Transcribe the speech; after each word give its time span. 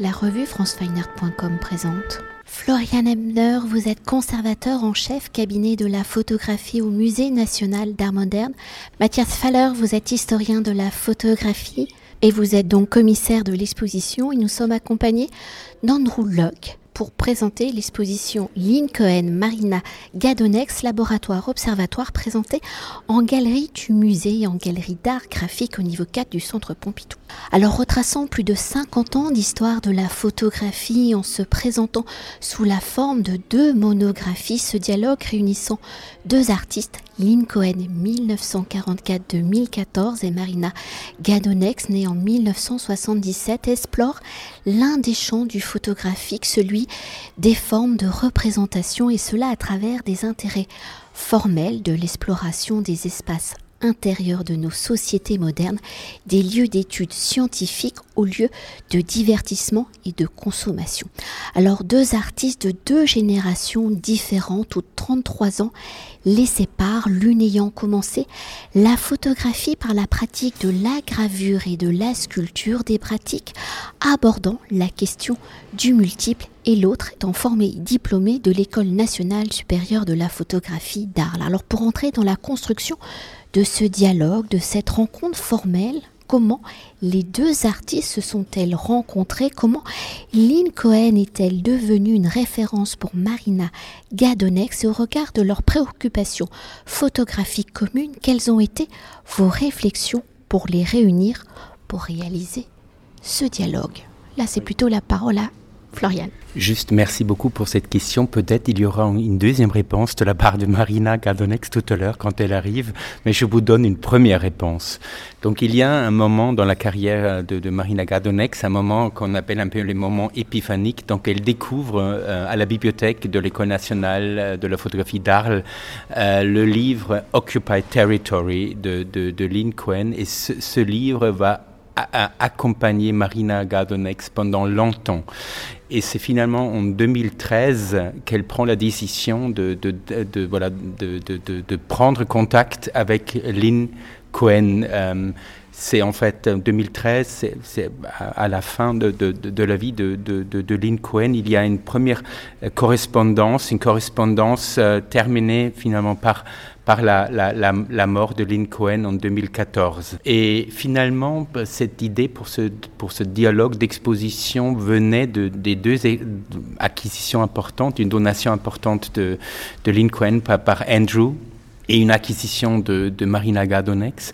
La 0.00 0.12
revue 0.12 0.46
francefineart.com 0.46 1.58
présente. 1.60 2.20
Florian 2.44 3.04
Ebner, 3.04 3.58
vous 3.66 3.88
êtes 3.88 4.04
conservateur 4.04 4.84
en 4.84 4.94
chef 4.94 5.32
cabinet 5.32 5.74
de 5.74 5.86
la 5.86 6.04
photographie 6.04 6.80
au 6.80 6.90
Musée 6.90 7.30
national 7.30 7.94
d'art 7.94 8.12
moderne. 8.12 8.52
Mathias 9.00 9.26
Faller, 9.26 9.70
vous 9.74 9.96
êtes 9.96 10.12
historien 10.12 10.60
de 10.60 10.70
la 10.70 10.92
photographie 10.92 11.88
et 12.22 12.30
vous 12.30 12.54
êtes 12.54 12.68
donc 12.68 12.90
commissaire 12.90 13.42
de 13.42 13.52
l'exposition 13.52 14.30
et 14.30 14.36
nous 14.36 14.46
sommes 14.46 14.70
accompagnés 14.70 15.30
d'Andrew 15.82 16.28
Locke, 16.28 16.78
pour 16.98 17.12
présenter 17.12 17.70
l'exposition 17.70 18.50
Lynn 18.56 19.30
Marina 19.30 19.82
Gadonex 20.16 20.82
Laboratoire 20.82 21.48
Observatoire 21.48 22.10
présentée 22.10 22.60
en 23.06 23.22
galerie 23.22 23.70
du 23.72 23.92
musée 23.92 24.40
et 24.40 24.46
en 24.48 24.56
galerie 24.56 24.98
d'art 25.04 25.28
graphique 25.30 25.78
au 25.78 25.82
niveau 25.82 26.04
4 26.04 26.28
du 26.28 26.40
centre 26.40 26.74
Pompidou. 26.74 27.16
Alors 27.52 27.76
retraçant 27.76 28.26
plus 28.26 28.42
de 28.42 28.54
50 28.54 29.14
ans 29.14 29.30
d'histoire 29.30 29.80
de 29.80 29.92
la 29.92 30.08
photographie 30.08 31.14
en 31.14 31.22
se 31.22 31.42
présentant 31.42 32.04
sous 32.40 32.64
la 32.64 32.80
forme 32.80 33.22
de 33.22 33.38
deux 33.48 33.72
monographies, 33.74 34.58
ce 34.58 34.76
dialogue 34.76 35.22
réunissant 35.22 35.78
deux 36.26 36.50
artistes, 36.50 36.98
Lynn 37.18 37.46
Cohen 37.46 37.88
1944-2014 38.04 40.24
et 40.24 40.30
Marina 40.30 40.72
Gadonex 41.20 41.88
née 41.88 42.06
en 42.06 42.14
1977 42.14 43.66
explore 43.68 44.20
l'un 44.66 44.98
des 44.98 45.14
champs 45.14 45.44
du 45.44 45.60
photographique, 45.60 46.44
celui 46.44 46.86
des 47.36 47.54
formes 47.54 47.96
de 47.96 48.06
représentation 48.06 49.10
et 49.10 49.18
cela 49.18 49.48
à 49.48 49.56
travers 49.56 50.04
des 50.04 50.24
intérêts 50.24 50.68
formels 51.12 51.82
de 51.82 51.90
l'exploration 51.92 52.80
des 52.80 53.08
espaces 53.08 53.54
intérieurs 53.80 54.44
de 54.44 54.54
nos 54.54 54.70
sociétés 54.70 55.38
modernes, 55.38 55.78
des 56.26 56.42
lieux 56.42 56.68
d'études 56.68 57.12
scientifiques 57.12 57.98
au 58.16 58.24
lieu 58.24 58.48
de 58.90 59.00
divertissement 59.00 59.86
et 60.04 60.12
de 60.12 60.26
consommation. 60.26 61.08
Alors 61.54 61.84
deux 61.84 62.14
artistes 62.14 62.66
de 62.66 62.74
deux 62.86 63.06
générations 63.06 63.90
différentes, 63.90 64.68
toutes 64.68 64.86
33 64.96 65.62
ans, 65.62 65.72
les 66.24 66.46
séparent, 66.46 67.08
l'une 67.08 67.40
ayant 67.40 67.70
commencé 67.70 68.26
la 68.74 68.96
photographie 68.96 69.76
par 69.76 69.94
la 69.94 70.06
pratique 70.06 70.60
de 70.60 70.68
la 70.68 71.00
gravure 71.06 71.66
et 71.66 71.76
de 71.76 71.88
la 71.88 72.14
sculpture, 72.14 72.84
des 72.84 72.98
pratiques 72.98 73.54
abordant 74.00 74.58
la 74.70 74.88
question 74.88 75.36
du 75.72 75.94
multiple 75.94 76.46
et 76.66 76.76
l'autre 76.76 77.12
étant 77.14 77.32
formé 77.32 77.70
diplômé 77.70 78.38
de 78.38 78.50
l'École 78.50 78.88
nationale 78.88 79.50
supérieure 79.52 80.04
de 80.04 80.12
la 80.12 80.28
photographie 80.28 81.06
d'Arles. 81.06 81.42
Alors 81.42 81.62
pour 81.62 81.82
entrer 81.82 82.10
dans 82.10 82.24
la 82.24 82.36
construction 82.36 82.98
de 83.58 83.64
ce 83.64 83.82
dialogue, 83.82 84.46
de 84.50 84.58
cette 84.58 84.88
rencontre 84.88 85.36
formelle, 85.36 86.00
comment 86.28 86.60
les 87.02 87.24
deux 87.24 87.66
artistes 87.66 88.12
se 88.12 88.20
sont-elles 88.20 88.76
rencontrées, 88.76 89.50
comment 89.50 89.82
Lynn 90.32 90.70
Cohen 90.72 91.16
est-elle 91.16 91.60
devenue 91.60 92.12
une 92.12 92.28
référence 92.28 92.94
pour 92.94 93.10
Marina 93.14 93.68
Gadonex 94.12 94.84
et 94.84 94.86
au 94.86 94.92
regard 94.92 95.32
de 95.34 95.42
leurs 95.42 95.64
préoccupations 95.64 96.46
photographiques 96.86 97.72
communes, 97.72 98.12
quelles 98.22 98.48
ont 98.48 98.60
été 98.60 98.86
vos 99.36 99.48
réflexions 99.48 100.22
pour 100.48 100.68
les 100.68 100.84
réunir, 100.84 101.42
pour 101.88 102.02
réaliser 102.02 102.66
ce 103.22 103.44
dialogue? 103.44 104.04
Là, 104.36 104.44
c'est 104.46 104.60
plutôt 104.60 104.86
la 104.86 105.00
parole 105.00 105.38
à 105.38 105.50
Florian. 105.92 106.28
Juste 106.56 106.92
merci 106.92 107.24
beaucoup 107.24 107.50
pour 107.50 107.68
cette 107.68 107.88
question. 107.88 108.26
Peut-être 108.26 108.68
il 108.68 108.78
y 108.78 108.84
aura 108.84 109.04
une 109.04 109.38
deuxième 109.38 109.70
réponse 109.70 110.16
de 110.16 110.24
la 110.24 110.34
part 110.34 110.58
de 110.58 110.66
Marina 110.66 111.18
Gadonex 111.18 111.70
tout 111.70 111.84
à 111.88 111.96
l'heure 111.96 112.18
quand 112.18 112.40
elle 112.40 112.52
arrive, 112.52 112.92
mais 113.24 113.32
je 113.32 113.44
vous 113.44 113.60
donne 113.60 113.84
une 113.84 113.96
première 113.96 114.40
réponse. 114.40 114.98
Donc 115.42 115.62
il 115.62 115.74
y 115.74 115.82
a 115.82 115.92
un 115.92 116.10
moment 116.10 116.52
dans 116.52 116.64
la 116.64 116.74
carrière 116.74 117.44
de, 117.44 117.70
Marina 117.70 118.04
Gadonex, 118.04 118.64
un 118.64 118.70
moment 118.70 119.10
qu'on 119.10 119.34
appelle 119.34 119.60
un 119.60 119.68
peu 119.68 119.82
le 119.82 119.94
moment 119.94 120.30
épiphanique. 120.34 121.06
Donc 121.06 121.28
elle 121.28 121.42
découvre 121.42 122.00
euh, 122.00 122.46
à 122.48 122.56
la 122.56 122.64
bibliothèque 122.64 123.30
de 123.30 123.38
l'École 123.38 123.68
nationale 123.68 124.58
de 124.58 124.66
la 124.66 124.76
photographie 124.76 125.20
d'Arles 125.20 125.62
euh, 126.16 126.42
le 126.42 126.64
livre 126.64 127.22
Occupied 127.32 127.82
Territory 127.88 128.74
de, 128.74 129.02
de, 129.02 129.44
Lynn 129.44 129.72
Cohen 129.72 130.12
et 130.16 130.24
ce, 130.24 130.80
livre 130.80 131.28
va 131.28 131.64
accompagner 132.38 133.12
Marina 133.12 133.64
Gadonex 133.64 134.28
pendant 134.30 134.66
longtemps. 134.66 135.24
Et 135.90 136.00
c'est 136.00 136.18
finalement 136.18 136.68
en 136.72 136.82
2013 136.82 138.12
qu'elle 138.24 138.44
prend 138.44 138.64
la 138.64 138.76
décision 138.76 139.48
de, 139.48 139.74
de, 139.74 139.94
de, 140.22 140.46
voilà, 140.46 140.70
de, 140.70 141.76
prendre 141.76 142.24
contact 142.24 142.90
avec 142.94 143.38
Lynn 143.44 143.88
Cohen. 144.32 144.82
Euh, 144.84 145.30
c'est 145.80 146.02
en 146.02 146.12
fait 146.12 146.48
2013, 146.48 147.46
c'est 147.62 147.90
à 148.18 148.48
la 148.48 148.60
fin 148.60 148.94
de, 148.94 149.14
la 149.62 149.76
vie 149.76 149.92
de, 149.92 150.74
Lynn 150.74 150.98
Cohen, 150.98 151.32
il 151.34 151.48
y 151.48 151.56
a 151.56 151.64
une 151.64 151.78
première 151.78 152.22
correspondance, 152.74 153.70
une 153.70 153.78
correspondance 153.78 154.76
euh, 154.78 155.00
terminée 155.00 155.72
finalement 155.74 156.16
par, 156.16 156.44
par 156.84 157.00
la, 157.00 157.28
la, 157.30 158.06
mort 158.08 158.34
de 158.34 158.42
Lynn 158.42 158.66
Cohen 158.66 159.04
en 159.04 159.12
2014. 159.12 160.18
Et 160.24 160.66
finalement, 160.68 161.46
cette 161.64 162.02
idée 162.02 162.26
pour 162.26 162.48
ce, 162.48 162.70
pour 162.98 163.12
ce 163.12 163.22
dialogue 163.22 163.76
d'exposition 163.76 164.74
venait 164.74 165.28
de, 165.28 165.46
des 165.46 165.76
deux 165.76 165.98
acquisitions 166.80 167.40
importantes, 167.40 168.00
une 168.00 168.08
donation 168.08 168.50
importante 168.50 169.12
de, 169.14 169.38
de 169.84 169.92
Lynn 169.92 170.10
Cohen 170.10 170.40
par, 170.40 170.58
par 170.58 170.82
Andrew 170.88 171.34
et 171.88 171.98
une 171.98 172.10
acquisition 172.10 172.78
de, 172.78 173.08
de 173.08 173.24
Marina 173.24 173.66
Gadonex. 173.66 174.32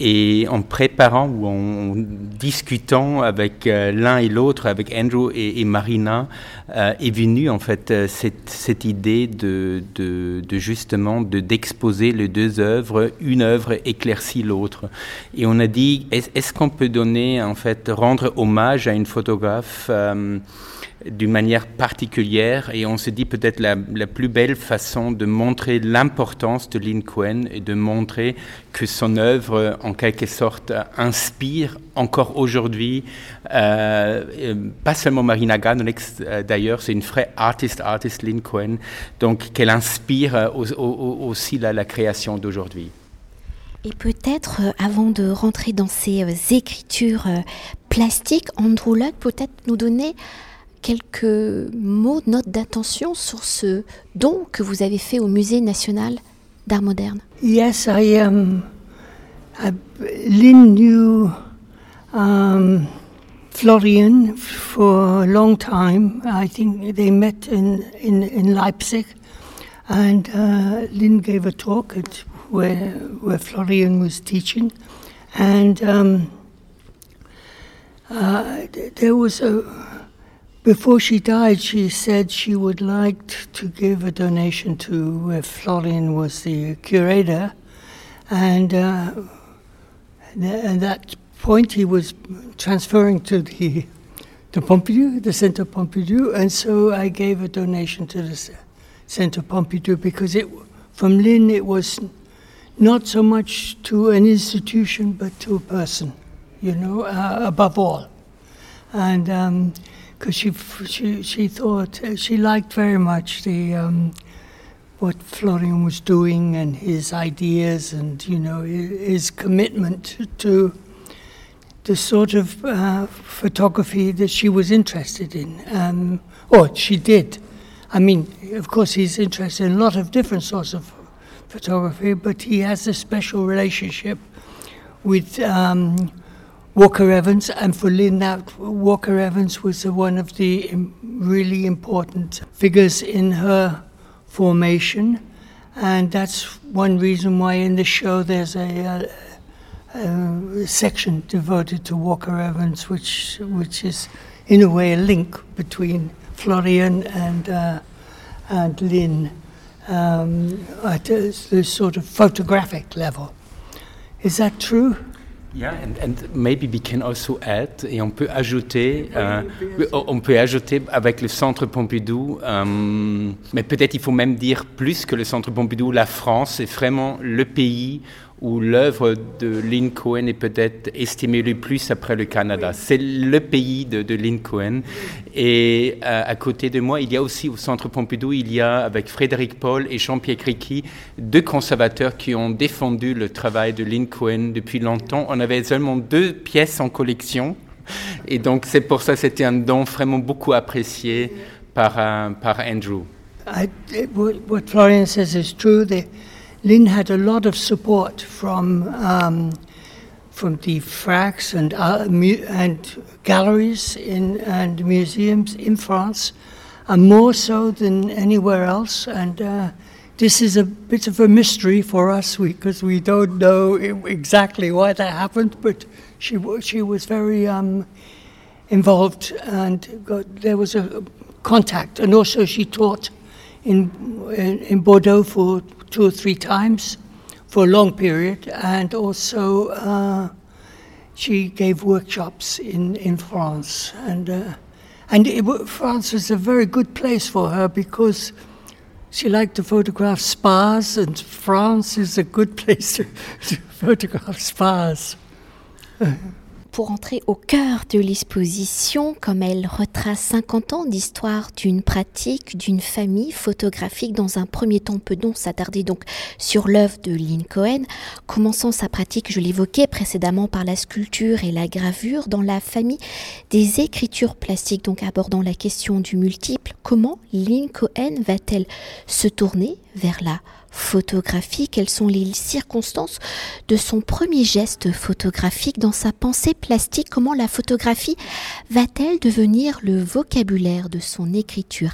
Et 0.00 0.46
en 0.48 0.62
préparant 0.62 1.28
ou 1.28 1.46
en 1.46 1.94
discutant 1.96 3.22
avec 3.22 3.66
euh, 3.66 3.92
l'un 3.92 4.18
et 4.18 4.28
l'autre, 4.28 4.66
avec 4.66 4.92
Andrew 4.94 5.30
et, 5.34 5.64
Marina, 5.64 6.28
euh, 6.74 6.94
est 6.98 7.14
venue 7.14 7.48
en 7.50 7.58
fait 7.58 7.90
euh, 7.90 8.08
cette, 8.08 8.84
idée 8.84 9.26
de, 9.26 9.82
de, 9.94 10.42
de 10.46 10.58
justement 10.58 11.20
d'exposer 11.20 12.12
les 12.12 12.28
deux 12.28 12.58
œuvres. 12.58 13.12
Une 13.20 13.42
œuvre 13.42 13.78
éclaircit 13.84 14.42
l'autre. 14.42 14.86
Et 15.36 15.46
on 15.46 15.58
a 15.60 15.66
dit, 15.66 16.06
est-ce 16.10 16.52
qu'on 16.52 16.68
peut 16.68 16.88
donner 16.88 17.42
en 17.42 17.54
fait 17.54 17.90
rendre 17.92 18.32
hommage 18.36 18.88
à 18.88 18.92
une 18.92 19.06
photographe 19.06 19.90
d'une 21.10 21.30
manière 21.30 21.66
particulière 21.66 22.70
et 22.72 22.86
on 22.86 22.96
se 22.96 23.10
dit 23.10 23.24
peut-être 23.24 23.60
la, 23.60 23.76
la, 23.94 24.06
plus 24.06 24.28
belle 24.28 24.56
façon 24.56 25.12
de 25.12 25.26
montrer 25.26 25.78
l'importance 25.78 26.68
de 26.70 26.78
Lynn 26.78 27.02
Cohen 27.02 27.44
et 27.50 27.60
de 27.60 27.74
montrer 27.74 28.36
que 28.72 28.86
son 28.86 29.16
œuvre 29.16 29.78
en 29.82 29.94
quelque 29.94 30.26
sorte 30.26 30.72
inspire 30.96 31.78
encore 31.94 32.36
aujourd'hui 32.36 33.04
euh, 33.52 34.24
euh 34.38 34.54
pas 34.84 34.94
seulement 34.94 35.22
Marina 35.22 35.58
euh, 35.64 36.42
d'ailleurs 36.42 36.82
c'est 36.82 36.92
une 36.92 37.00
vraie 37.00 37.32
artiste 37.36 37.80
artiste 37.80 38.22
Lynn 38.22 38.40
Cohen 38.40 38.76
donc 39.20 39.52
qu'elle 39.52 39.70
inspire 39.70 40.52
aussi 40.54 41.58
la, 41.58 41.72
la 41.72 41.84
création 41.84 42.38
d'aujourd'hui. 42.38 42.90
Et 43.84 43.90
peut-être, 43.90 44.60
avant 44.78 45.10
de 45.10 45.28
rentrer 45.28 45.72
dans 45.72 45.88
ces 45.88 46.24
écritures 46.50 47.26
plastiques, 47.88 48.48
Andrew 48.56 48.94
Luck 48.94 49.14
peut-être 49.18 49.52
nous 49.66 49.76
donner 49.76 50.14
quelques 50.82 51.72
mots, 51.72 52.20
notes 52.26 52.48
d'attention 52.48 53.14
sur 53.14 53.44
ce 53.44 53.84
don 54.14 54.46
que 54.52 54.62
vous 54.62 54.82
avez 54.82 54.98
fait 54.98 55.20
au 55.20 55.28
Musée 55.28 55.60
national 55.60 56.18
d'art 56.66 56.82
moderne. 56.82 57.20
Yes, 57.42 57.88
I. 57.88 58.20
Um, 58.20 58.62
Lynn 60.00 60.74
knew 60.74 61.30
um, 62.12 62.86
Florian 63.50 64.36
for 64.36 65.22
a 65.22 65.26
long 65.26 65.56
time. 65.56 66.22
I 66.24 66.48
think 66.48 66.96
they 66.96 67.10
met 67.10 67.48
in, 67.48 67.82
in, 68.00 68.22
in 68.22 68.54
Leipzig, 68.54 69.06
and 69.88 70.28
uh, 70.34 70.86
Lynn 70.90 71.20
gave 71.20 71.46
a 71.46 71.52
talk 71.52 71.96
at 71.96 72.24
where, 72.50 72.90
where 73.20 73.38
Florian 73.38 74.00
was 74.00 74.20
teaching, 74.20 74.72
and 75.34 75.82
um, 75.82 76.30
uh, 78.10 78.66
there 78.96 79.16
was 79.16 79.40
a 79.40 79.62
before 80.62 81.00
she 81.00 81.18
died, 81.18 81.60
she 81.60 81.88
said 81.88 82.30
she 82.30 82.54
would 82.54 82.80
like 82.80 83.26
to 83.52 83.68
give 83.68 84.04
a 84.04 84.12
donation 84.12 84.76
to 84.78 85.18
where 85.18 85.42
Florian 85.42 86.14
was 86.14 86.44
the 86.44 86.76
curator, 86.76 87.52
and 88.30 88.72
uh, 88.72 89.12
at 90.40 90.80
that 90.80 91.16
point 91.40 91.72
he 91.72 91.84
was 91.84 92.14
transferring 92.58 93.20
to 93.20 93.42
the 93.42 93.86
the 94.52 94.60
Pompidou, 94.60 95.22
the 95.22 95.32
Centre 95.32 95.64
Pompidou, 95.64 96.34
and 96.34 96.52
so 96.52 96.92
I 96.92 97.08
gave 97.08 97.42
a 97.42 97.48
donation 97.48 98.06
to 98.08 98.20
the 98.20 98.50
Centre 99.06 99.40
Pompidou 99.40 99.98
because 99.98 100.36
it, 100.36 100.46
from 100.92 101.18
Lynn, 101.18 101.50
it 101.50 101.64
was 101.64 101.98
not 102.78 103.06
so 103.06 103.22
much 103.22 103.82
to 103.84 104.10
an 104.10 104.26
institution 104.26 105.12
but 105.12 105.40
to 105.40 105.56
a 105.56 105.60
person, 105.60 106.12
you 106.60 106.74
know, 106.74 107.02
uh, 107.02 107.38
above 107.40 107.78
all, 107.78 108.08
and. 108.92 109.28
Um, 109.28 109.74
because 110.22 110.36
she, 110.36 110.52
she 110.86 111.20
she 111.20 111.48
thought 111.48 112.00
uh, 112.04 112.14
she 112.14 112.36
liked 112.36 112.72
very 112.74 112.96
much 112.96 113.42
the 113.42 113.74
um, 113.74 114.14
what 115.00 115.20
Florian 115.20 115.84
was 115.84 115.98
doing 115.98 116.54
and 116.54 116.76
his 116.76 117.12
ideas 117.12 117.92
and 117.92 118.24
you 118.28 118.38
know 118.38 118.62
his 118.62 119.32
commitment 119.32 120.16
to 120.38 120.72
the 121.82 121.96
sort 121.96 122.34
of 122.34 122.64
uh, 122.64 123.08
photography 123.08 124.12
that 124.12 124.30
she 124.30 124.48
was 124.48 124.70
interested 124.70 125.34
in, 125.34 125.60
um, 125.66 126.20
or 126.50 126.72
she 126.76 126.96
did. 126.96 127.38
I 127.92 127.98
mean, 127.98 128.32
of 128.52 128.68
course, 128.68 128.92
he's 128.92 129.18
interested 129.18 129.64
in 129.64 129.72
a 129.72 129.78
lot 129.78 129.96
of 129.96 130.12
different 130.12 130.44
sorts 130.44 130.72
of 130.72 130.92
photography, 131.48 132.14
but 132.14 132.42
he 132.42 132.60
has 132.60 132.86
a 132.86 132.94
special 132.94 133.44
relationship 133.44 134.18
with 135.02 135.40
um, 135.40 136.12
Walker 136.74 137.10
Evans, 137.10 137.50
and 137.50 137.76
for 137.76 137.90
Lynn, 137.90 138.18
that 138.20 138.58
Walker 138.58 139.18
Evans 139.18 139.62
was 139.62 139.84
one 139.84 140.16
of 140.16 140.36
the 140.36 140.70
really 141.02 141.66
important 141.66 142.40
figures 142.54 143.02
in 143.02 143.32
her 143.32 143.82
formation, 144.26 145.20
and 145.76 146.10
that's 146.10 146.44
one 146.64 146.98
reason 146.98 147.38
why 147.38 147.54
in 147.54 147.76
the 147.76 147.84
show 147.84 148.22
there's 148.22 148.56
a, 148.56 149.06
a, 149.94 149.98
a 149.98 150.66
section 150.66 151.22
devoted 151.28 151.84
to 151.84 151.94
Walker 151.94 152.40
Evans, 152.40 152.88
which 152.88 153.38
which 153.40 153.84
is 153.84 154.08
in 154.46 154.62
a 154.62 154.68
way 154.70 154.94
a 154.94 154.96
link 154.96 155.38
between 155.56 156.10
Florian 156.36 157.02
and 157.08 157.50
uh, 157.50 157.80
and 158.48 158.80
Lynn 158.80 159.30
um, 159.88 160.66
at 160.84 161.04
the 161.04 161.62
sort 161.64 161.98
of 161.98 162.06
photographic 162.06 162.96
level. 162.96 163.34
Is 164.22 164.38
that 164.38 164.58
true? 164.58 164.96
Yeah, 165.54 165.74
and, 165.82 166.02
and 166.02 166.14
maybe 166.34 166.66
we 166.66 166.80
can 166.80 167.02
also 167.02 167.38
add, 167.42 167.84
et 167.86 168.00
on 168.00 168.10
peut 168.10 168.28
ajouter, 168.30 169.10
euh, 169.14 169.42
on 169.92 170.20
peut 170.20 170.38
ajouter 170.38 170.80
avec 170.88 171.20
le 171.20 171.28
Centre 171.28 171.66
Pompidou, 171.66 172.38
euh, 172.42 172.64
mais 173.52 173.62
peut-être 173.62 173.92
il 173.92 174.00
faut 174.00 174.12
même 174.12 174.36
dire 174.36 174.64
plus 174.64 175.04
que 175.04 175.14
le 175.14 175.24
Centre 175.24 175.50
Pompidou, 175.50 175.92
la 175.92 176.06
France 176.06 176.58
est 176.60 176.72
vraiment 176.72 177.18
le 177.20 177.44
pays 177.44 178.00
où 178.42 178.58
l'œuvre 178.58 179.14
de 179.38 179.60
Lynn 179.60 179.92
Cohen 179.92 180.26
est 180.26 180.32
peut-être 180.32 180.90
estimée 180.94 181.42
le 181.42 181.54
plus 181.54 181.92
après 181.92 182.16
le 182.16 182.24
Canada. 182.24 182.72
C'est 182.72 182.98
le 182.98 183.38
pays 183.38 183.86
de, 183.86 184.02
de 184.02 184.14
Lynn 184.16 184.40
Cohen. 184.40 184.80
Et 185.32 185.98
euh, 186.04 186.22
à 186.26 186.34
côté 186.34 186.68
de 186.68 186.80
moi, 186.80 187.00
il 187.00 187.12
y 187.12 187.16
a 187.16 187.22
aussi 187.22 187.48
au 187.48 187.56
Centre 187.56 187.88
Pompidou, 187.88 188.32
il 188.32 188.52
y 188.52 188.60
a 188.60 188.78
avec 188.78 189.08
Frédéric 189.08 189.60
Paul 189.60 189.86
et 189.88 189.96
Jean-Pierre 189.96 190.38
Criqui, 190.38 190.82
deux 191.16 191.42
conservateurs 191.42 192.16
qui 192.16 192.34
ont 192.34 192.50
défendu 192.50 193.14
le 193.14 193.28
travail 193.28 193.74
de 193.74 193.84
Lynn 193.84 194.08
Cohen 194.08 194.50
depuis 194.52 194.80
longtemps. 194.80 195.24
On 195.28 195.38
avait 195.38 195.62
seulement 195.62 195.96
deux 195.96 196.32
pièces 196.32 196.80
en 196.80 196.88
collection. 196.88 197.54
Et 198.26 198.40
donc 198.40 198.64
c'est 198.66 198.80
pour 198.80 199.02
ça 199.02 199.14
que 199.14 199.20
c'était 199.20 199.44
un 199.44 199.52
don 199.52 199.84
vraiment 199.84 200.18
beaucoup 200.18 200.52
apprécié 200.52 201.32
par, 201.74 201.94
euh, 201.96 202.30
par 202.30 202.58
Andrew. 202.58 203.02
I, 203.46 203.68
what 204.16 204.62
Florian 204.66 205.06
says 205.06 205.36
is 205.36 205.54
true. 205.56 205.86
Lynn 206.64 206.86
had 206.86 207.10
a 207.10 207.18
lot 207.18 207.44
of 207.44 207.56
support 207.56 208.20
from 208.20 208.88
um, 208.94 209.52
from 210.30 210.56
the 210.56 210.78
FRACs 210.78 211.54
and 211.54 211.74
uh, 211.74 212.06
and 212.48 213.02
galleries 213.24 213.96
in 213.96 214.40
and 214.42 214.84
museums 214.84 215.56
in 215.56 215.76
France, 215.76 216.32
and 216.86 217.08
more 217.08 217.34
so 217.34 217.72
than 217.72 218.10
anywhere 218.10 218.64
else. 218.64 219.08
And 219.08 219.42
uh, 219.42 219.70
this 220.18 220.40
is 220.40 220.56
a 220.56 220.62
bit 220.62 221.08
of 221.08 221.18
a 221.18 221.26
mystery 221.26 221.82
for 221.82 222.12
us 222.12 222.36
because 222.36 222.80
we, 222.80 222.94
we, 222.94 223.00
don't 223.00 223.38
know 223.38 223.74
exactly 223.74 224.70
why 224.70 224.92
that 224.92 225.12
happened. 225.12 225.56
But 225.60 225.84
she 226.20 226.38
she 226.60 226.80
was 226.80 227.06
very 227.06 227.48
um, 227.48 227.86
involved, 228.68 229.32
and 229.42 230.04
got, 230.04 230.36
there 230.36 230.56
was 230.56 230.76
a 230.76 231.02
contact, 231.42 231.98
and 231.98 232.14
also 232.14 232.44
she 232.44 232.64
taught 232.64 233.10
in 233.64 233.90
in, 234.36 234.58
in 234.60 234.80
Bordeaux 234.80 235.24
for 235.24 235.60
two 235.92 236.04
or 236.06 236.10
three 236.10 236.34
times 236.34 236.96
for 237.46 237.64
a 237.64 237.66
long 237.66 237.94
period, 237.94 238.48
and 238.48 238.94
also 238.94 239.68
uh, 239.68 240.28
she 241.14 241.48
gave 241.48 241.84
workshops 241.84 242.58
in, 242.58 242.96
in 242.96 243.16
France. 243.16 243.92
And, 243.98 244.30
uh, 244.30 244.54
and 245.10 245.26
it, 245.26 245.44
France 245.68 246.12
was 246.12 246.30
a 246.30 246.36
very 246.36 246.66
good 246.66 246.94
place 246.94 247.28
for 247.28 247.50
her 247.50 247.68
because 247.68 248.32
she 249.10 249.28
liked 249.28 249.54
to 249.56 249.62
photograph 249.62 250.18
spas, 250.18 250.96
and 250.96 251.18
France 251.18 251.98
is 251.98 252.16
a 252.16 252.24
good 252.24 252.56
place 252.62 252.94
to, 252.94 253.04
to 253.48 253.56
photograph 253.56 254.40
spas. 254.40 255.16
pour 256.72 256.90
entrer 256.90 257.22
au 257.26 257.34
cœur 257.34 257.84
de 257.90 257.98
l'exposition, 257.98 259.14
comme 259.20 259.42
elle 259.42 259.66
retrace 259.66 260.20
50 260.20 260.72
ans 260.72 260.84
d'histoire 260.86 261.50
d'une 261.54 261.82
pratique, 261.82 262.56
d'une 262.56 262.80
famille 262.80 263.30
photographique. 263.30 264.14
Dans 264.14 264.38
un 264.38 264.46
premier 264.46 264.80
temps, 264.80 264.98
peut 264.98 265.14
donc 265.14 265.36
s'attarder 265.36 265.82
donc 265.82 266.04
sur 266.38 266.68
l'œuvre 266.68 266.96
de 267.02 267.12
Lynn 267.12 267.44
Cohen, 267.44 267.82
commençant 268.26 268.72
sa 268.72 268.88
pratique, 268.88 269.30
je 269.30 269.38
l'évoquais 269.38 269.86
précédemment, 269.86 270.48
par 270.48 270.64
la 270.64 270.74
sculpture 270.74 271.44
et 271.44 271.52
la 271.52 271.68
gravure 271.68 272.26
dans 272.26 272.42
la 272.42 272.58
famille 272.58 272.98
des 273.50 273.80
écritures 273.80 274.34
plastiques, 274.34 274.84
donc 274.84 275.02
abordant 275.02 275.42
la 275.42 275.54
question 275.54 276.00
du 276.00 276.16
multiple. 276.16 276.72
Comment 276.82 277.18
Lynn 277.34 277.68
Cohen 277.68 278.22
va-t-elle 278.26 278.66
se 279.06 279.28
tourner 279.28 279.76
vers 279.94 280.18
la 280.22 280.40
photographie, 280.72 281.68
quelles 281.68 281.88
sont 281.88 282.08
les 282.08 282.32
circonstances 282.32 283.20
de 283.68 283.76
son 283.76 284.00
premier 284.00 284.42
geste 284.42 284.90
photographique 284.90 285.78
dans 285.78 285.92
sa 285.92 286.12
pensée 286.12 286.54
plastique, 286.54 287.10
comment 287.10 287.34
la 287.34 287.46
photographie 287.46 288.16
va-t-elle 288.70 289.20
devenir 289.20 289.78
le 289.82 290.02
vocabulaire 290.02 290.88
de 290.88 290.98
son 290.98 291.34
écriture 291.34 291.92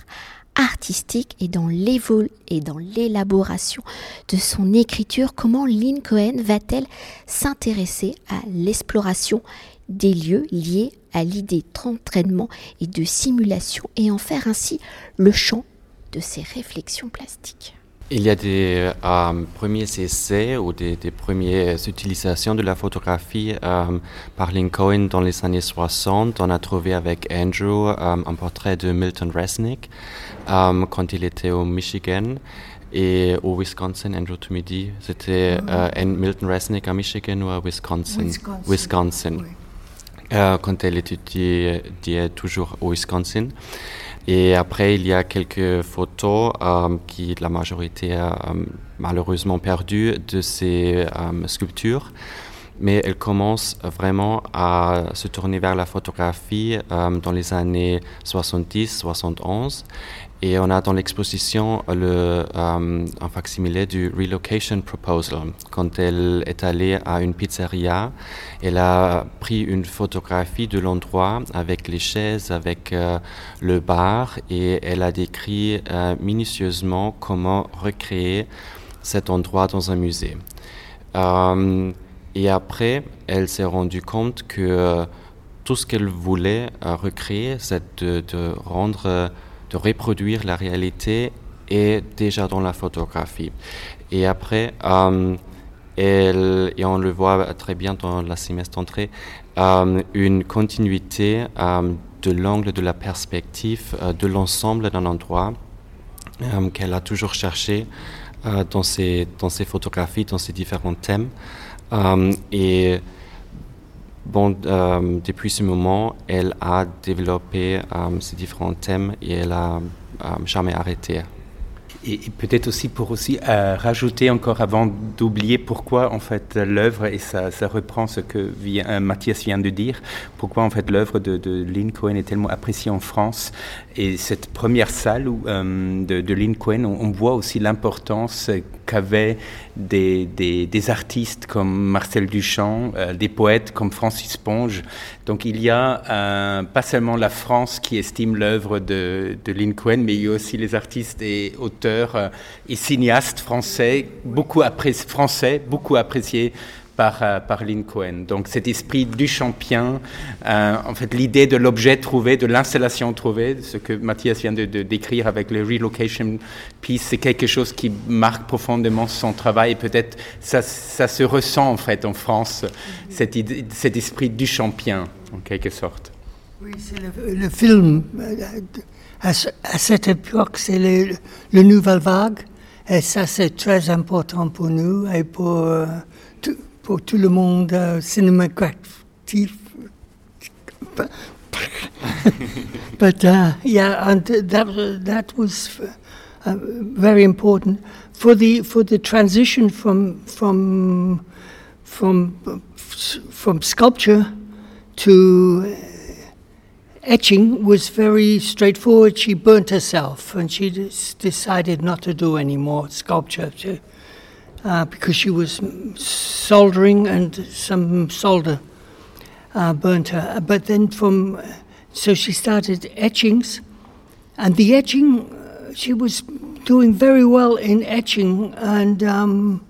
artistique 0.54 1.36
et 1.40 1.48
dans 1.48 1.68
l'élaboration 1.68 3.82
de 4.28 4.36
son 4.36 4.72
écriture, 4.72 5.34
comment 5.34 5.66
Lynn 5.66 6.02
Cohen 6.02 6.42
va-t-elle 6.42 6.86
s'intéresser 7.26 8.14
à 8.28 8.40
l'exploration 8.52 9.42
des 9.88 10.12
lieux 10.12 10.46
liés 10.50 10.92
à 11.12 11.24
l'idée 11.24 11.64
d'entraînement 11.74 12.48
et 12.80 12.86
de 12.86 13.04
simulation 13.04 13.84
et 13.96 14.10
en 14.10 14.18
faire 14.18 14.48
ainsi 14.48 14.80
le 15.16 15.32
champ 15.32 15.64
de 16.12 16.20
ses 16.20 16.42
réflexions 16.42 17.08
plastiques? 17.08 17.77
Il 18.10 18.22
y 18.22 18.30
a 18.30 18.34
des 18.34 18.90
euh, 19.04 19.44
premiers 19.54 19.82
essais 19.82 20.56
ou 20.56 20.72
des, 20.72 20.96
premières 21.10 21.76
utilisations 21.86 22.54
de 22.54 22.62
la 22.62 22.74
photographie 22.74 23.54
euh, 23.62 23.98
par 24.34 24.50
Lincoln 24.50 25.08
dans 25.10 25.20
les 25.20 25.44
années 25.44 25.60
60. 25.60 26.40
On 26.40 26.48
a 26.48 26.58
trouvé 26.58 26.94
avec 26.94 27.28
Andrew 27.30 27.88
euh, 27.88 27.94
un 27.98 28.34
portrait 28.34 28.78
de 28.78 28.92
Milton 28.92 29.30
Resnick 29.30 29.90
quand 30.46 31.12
il 31.12 31.22
était 31.22 31.50
au 31.50 31.66
Michigan 31.66 32.36
et 32.94 33.36
au 33.42 33.54
Wisconsin. 33.58 34.14
Andrew, 34.14 34.38
tu 34.40 34.54
me 34.54 34.62
dis, 34.62 34.90
c'était 35.00 35.58
mm-hmm. 35.58 36.06
Milton 36.06 36.48
Resnick 36.48 36.88
à 36.88 36.94
Michigan 36.94 37.38
ou 37.42 37.50
à 37.50 37.60
Wisconsin? 37.62 38.30
Wisconsin. 38.66 39.36
quand 40.30 40.82
elle 40.82 40.96
étudiait 40.96 41.82
toujours 42.34 42.78
au 42.80 42.92
Wisconsin. 42.92 43.48
Et 44.30 44.54
après, 44.54 44.94
il 44.94 45.06
y 45.06 45.14
a 45.14 45.24
quelques 45.24 45.80
photos 45.80 46.52
euh, 46.60 46.98
qui, 47.06 47.34
la 47.40 47.48
majorité 47.48 48.14
a 48.14 48.34
euh, 48.50 48.66
malheureusement 48.98 49.58
perdu 49.58 50.16
de 50.28 50.42
ces 50.42 51.06
euh, 51.16 51.46
sculptures. 51.46 52.12
Mais 52.78 53.00
elle 53.04 53.14
commence 53.14 53.78
vraiment 53.82 54.42
à 54.52 55.04
se 55.14 55.28
tourner 55.28 55.58
vers 55.58 55.74
la 55.74 55.86
photographie 55.86 56.78
dans 56.90 57.32
les 57.32 57.52
années 57.52 58.00
70-71. 58.24 59.84
Et 60.40 60.56
on 60.60 60.70
a 60.70 60.80
dans 60.80 60.92
l'exposition 60.92 61.82
le, 61.88 62.44
euh, 62.54 63.06
un 63.20 63.28
facsimilé 63.28 63.86
du 63.86 64.08
Relocation 64.16 64.80
Proposal. 64.82 65.52
Quand 65.72 65.98
elle 65.98 66.44
est 66.46 66.62
allée 66.62 66.96
à 67.04 67.22
une 67.22 67.34
pizzeria, 67.34 68.12
elle 68.62 68.78
a 68.78 69.26
pris 69.40 69.62
une 69.62 69.84
photographie 69.84 70.68
de 70.68 70.78
l'endroit 70.78 71.42
avec 71.54 71.88
les 71.88 71.98
chaises, 71.98 72.52
avec 72.52 72.92
euh, 72.92 73.18
le 73.60 73.80
bar, 73.80 74.38
et 74.48 74.78
elle 74.84 75.02
a 75.02 75.10
décrit 75.10 75.82
euh, 75.90 76.14
minutieusement 76.20 77.16
comment 77.18 77.68
recréer 77.72 78.46
cet 79.02 79.30
endroit 79.30 79.66
dans 79.66 79.90
un 79.90 79.96
musée. 79.96 80.36
et 82.34 82.48
après, 82.48 83.02
elle 83.26 83.48
s'est 83.48 83.64
rendue 83.64 84.02
compte 84.02 84.44
que 84.46 85.04
tout 85.64 85.74
ce 85.74 85.84
qu'elle 85.84 86.06
voulait 86.08 86.68
recréer, 86.82 87.56
c'est 87.58 88.04
de 88.04 88.54
rendre 88.64 89.30
de 89.70 89.76
reproduire 89.76 90.44
la 90.44 90.56
réalité 90.56 91.32
est 91.70 92.02
déjà 92.16 92.48
dans 92.48 92.60
la 92.60 92.72
photographie. 92.72 93.52
Et 94.10 94.26
après, 94.26 94.72
euh, 94.84 95.36
elle, 95.96 96.72
et 96.76 96.84
on 96.84 96.98
le 96.98 97.10
voit 97.10 97.52
très 97.54 97.74
bien 97.74 97.94
dans 97.94 98.22
la 98.22 98.36
semestre 98.36 98.78
entrée, 98.78 99.10
euh, 99.58 100.02
une 100.14 100.44
continuité 100.44 101.44
euh, 101.58 101.92
de 102.22 102.30
l'angle 102.30 102.72
de 102.72 102.80
la 102.80 102.94
perspective 102.94 103.96
de 104.18 104.26
l'ensemble 104.26 104.90
d'un 104.90 105.06
endroit 105.06 105.52
qu'elle 106.72 106.94
a 106.94 107.00
toujours 107.00 107.34
cherché 107.34 107.86
dans, 108.70 108.84
ses, 108.84 109.26
dans 109.40 109.48
ses 109.48 109.64
photographies, 109.64 110.24
dans 110.24 110.38
ses 110.38 110.52
différents 110.52 110.94
thèmes. 110.94 111.28
et 112.52 113.00
Bon, 114.28 114.54
euh, 114.66 115.20
depuis 115.24 115.48
ce 115.48 115.62
moment, 115.62 116.14
elle 116.26 116.54
a 116.60 116.84
développé 117.02 117.76
euh, 117.78 118.20
ces 118.20 118.36
différents 118.36 118.74
thèmes 118.74 119.14
et 119.22 119.32
elle 119.32 119.52
a 119.52 119.76
euh, 120.22 120.26
jamais 120.44 120.74
arrêté. 120.74 121.22
Et, 122.06 122.20
peut-être 122.36 122.68
aussi 122.68 122.88
pour 122.88 123.10
aussi 123.10 123.38
rajouter 123.42 124.28
encore 124.28 124.60
avant 124.60 124.86
d'oublier 124.86 125.56
pourquoi 125.56 126.12
en 126.12 126.20
fait 126.20 126.56
l'œuvre, 126.56 127.06
et 127.06 127.18
ça, 127.18 127.50
reprend 127.62 128.06
ce 128.06 128.20
que 128.20 128.38
vient, 128.38 129.00
Mathias 129.00 129.44
vient 129.44 129.58
de 129.58 129.70
dire, 129.70 130.00
pourquoi 130.36 130.62
en 130.62 130.70
fait 130.70 130.88
l'œuvre 130.90 131.18
de, 131.18 131.38
de 131.38 131.64
Lynn 131.64 131.90
Cohen 131.90 132.14
est 132.14 132.22
tellement 132.22 132.50
appréciée 132.50 132.90
en 132.90 133.00
France. 133.00 133.50
Et 133.96 134.16
cette 134.16 134.52
première 134.52 134.90
salle 134.90 135.24
de, 135.24 136.20
de 136.20 136.34
Lynn 136.34 136.54
Cohen, 136.54 136.84
on, 136.84 137.10
voit 137.10 137.34
aussi 137.34 137.58
l'importance 137.58 138.50
qu'avaient 138.88 139.36
des, 139.76 140.26
des, 140.26 140.90
artistes 140.90 141.46
comme 141.46 141.70
Marcel 141.70 142.26
Duchamp, 142.26 142.92
des 143.14 143.28
poètes 143.28 143.72
comme 143.72 143.92
Francis 143.92 144.36
Ponge. 144.36 144.82
Donc 145.26 145.44
il 145.44 145.60
y 145.60 145.70
a 145.70 146.64
pas 146.72 146.82
seulement 146.82 147.16
la 147.16 147.28
France 147.28 147.78
qui 147.78 147.98
estime 147.98 148.34
l'œuvre 148.34 148.78
de, 148.78 149.36
de 149.44 149.52
Cohen, 149.72 149.98
mais 149.98 150.14
il 150.14 150.22
y 150.22 150.26
a 150.28 150.32
aussi 150.32 150.56
les 150.56 150.74
artistes 150.74 151.22
et 151.22 151.52
auteurs 151.58 152.16
euh, 152.16 152.28
et 152.68 152.76
cinéastes 152.76 153.40
français, 153.40 154.08
beaucoup 154.24 154.62
français, 155.06 155.60
beaucoup 155.68 155.96
appréciés 155.96 156.52
par, 156.98 157.22
euh, 157.22 157.38
par 157.38 157.64
Lynn 157.64 157.84
Cohen. 157.84 158.24
Donc 158.26 158.48
cet 158.48 158.66
esprit 158.66 159.06
du 159.06 159.28
champion, 159.28 160.00
euh, 160.44 160.76
en 160.84 160.94
fait 160.96 161.14
l'idée 161.14 161.46
de 161.46 161.56
l'objet 161.56 161.96
trouvé, 161.96 162.36
de 162.36 162.46
l'installation 162.46 163.12
trouvée, 163.12 163.56
ce 163.62 163.76
que 163.76 163.92
Mathias 163.92 164.40
vient 164.40 164.52
de, 164.52 164.64
décrire 164.64 165.28
avec 165.28 165.52
le 165.52 165.62
relocation 165.62 166.40
piece, 166.80 167.02
c'est 167.02 167.18
quelque 167.18 167.46
chose 167.46 167.72
qui 167.72 167.92
marque 168.08 168.48
profondément 168.48 169.06
son 169.06 169.32
travail 169.32 169.72
et 169.72 169.74
peut-être 169.76 170.18
ça, 170.40 170.60
ça, 170.60 171.06
se 171.06 171.22
ressent 171.22 171.70
en 171.70 171.76
fait 171.76 172.04
en 172.04 172.14
France, 172.14 172.64
cet, 173.08 173.38
cet 173.72 173.96
esprit 173.96 174.28
du 174.28 174.48
champion 174.48 175.04
en 175.32 175.38
quelque 175.38 175.70
sorte. 175.70 176.10
Oui, 176.60 176.72
c'est 176.78 176.98
le, 177.00 177.48
film. 177.48 178.02
À, 179.20 179.32
cette 179.32 180.08
époque, 180.08 180.58
c'est 180.58 180.80
le, 180.80 181.14
le 181.52 181.62
Nouvelle 181.62 182.00
Vague. 182.00 182.40
Et 182.90 183.02
ça, 183.02 183.26
c'est 183.26 183.54
très 183.54 183.90
important 183.90 184.48
pour 184.48 184.70
nous 184.70 185.06
et 185.12 185.22
pour, 185.22 185.58
euh, 185.58 185.84
pour 186.88 187.02
tout 187.02 187.18
le 187.18 187.28
monde 187.28 187.70
uh, 187.74 188.00
cinématographique. 188.00 189.50
but 192.98 193.22
uh, 193.26 193.52
yeah, 193.62 194.08
and 194.08 194.24
that 194.24 195.02
that 195.04 195.36
was 195.36 195.80
uh, 196.46 196.56
very 196.96 197.24
important 197.24 197.84
for 198.14 198.34
the 198.34 198.62
for 198.62 198.82
the 198.82 198.98
transition 198.98 199.68
from 199.68 200.18
from 200.24 201.26
from 201.84 202.62
from 203.30 203.60
sculpture 203.60 204.24
to 204.96 205.76
etching 207.02 207.66
was 207.66 207.90
very 207.90 208.38
straightforward. 208.38 209.18
She 209.18 209.34
burnt 209.34 209.68
herself 209.68 210.34
and 210.34 210.50
she 210.50 210.70
decided 211.18 211.82
not 211.82 212.00
to 212.02 212.14
do 212.14 212.38
any 212.38 212.56
more 212.56 212.88
sculpture 212.88 213.50
to, 213.58 213.78
uh, 214.64 214.84
because 214.84 215.16
she 215.16 215.30
was 215.30 215.60
soldering 215.96 217.06
and 217.06 217.34
some 217.46 218.10
solder 218.10 218.60
uh, 219.54 219.72
burnt 219.72 220.08
her. 220.08 220.40
But 220.40 220.66
then 220.66 220.88
from, 220.88 221.40
so 221.92 222.14
she 222.14 222.32
started 222.32 222.90
etchings 222.96 223.60
and 224.36 224.56
the 224.56 224.74
etching, 224.74 225.30
uh, 225.30 225.74
she 225.74 225.92
was 225.92 226.22
doing 226.64 226.92
very 226.92 227.24
well 227.24 227.56
in 227.56 227.82
etching 227.84 228.54
and 228.54 229.02
um, 229.02 229.66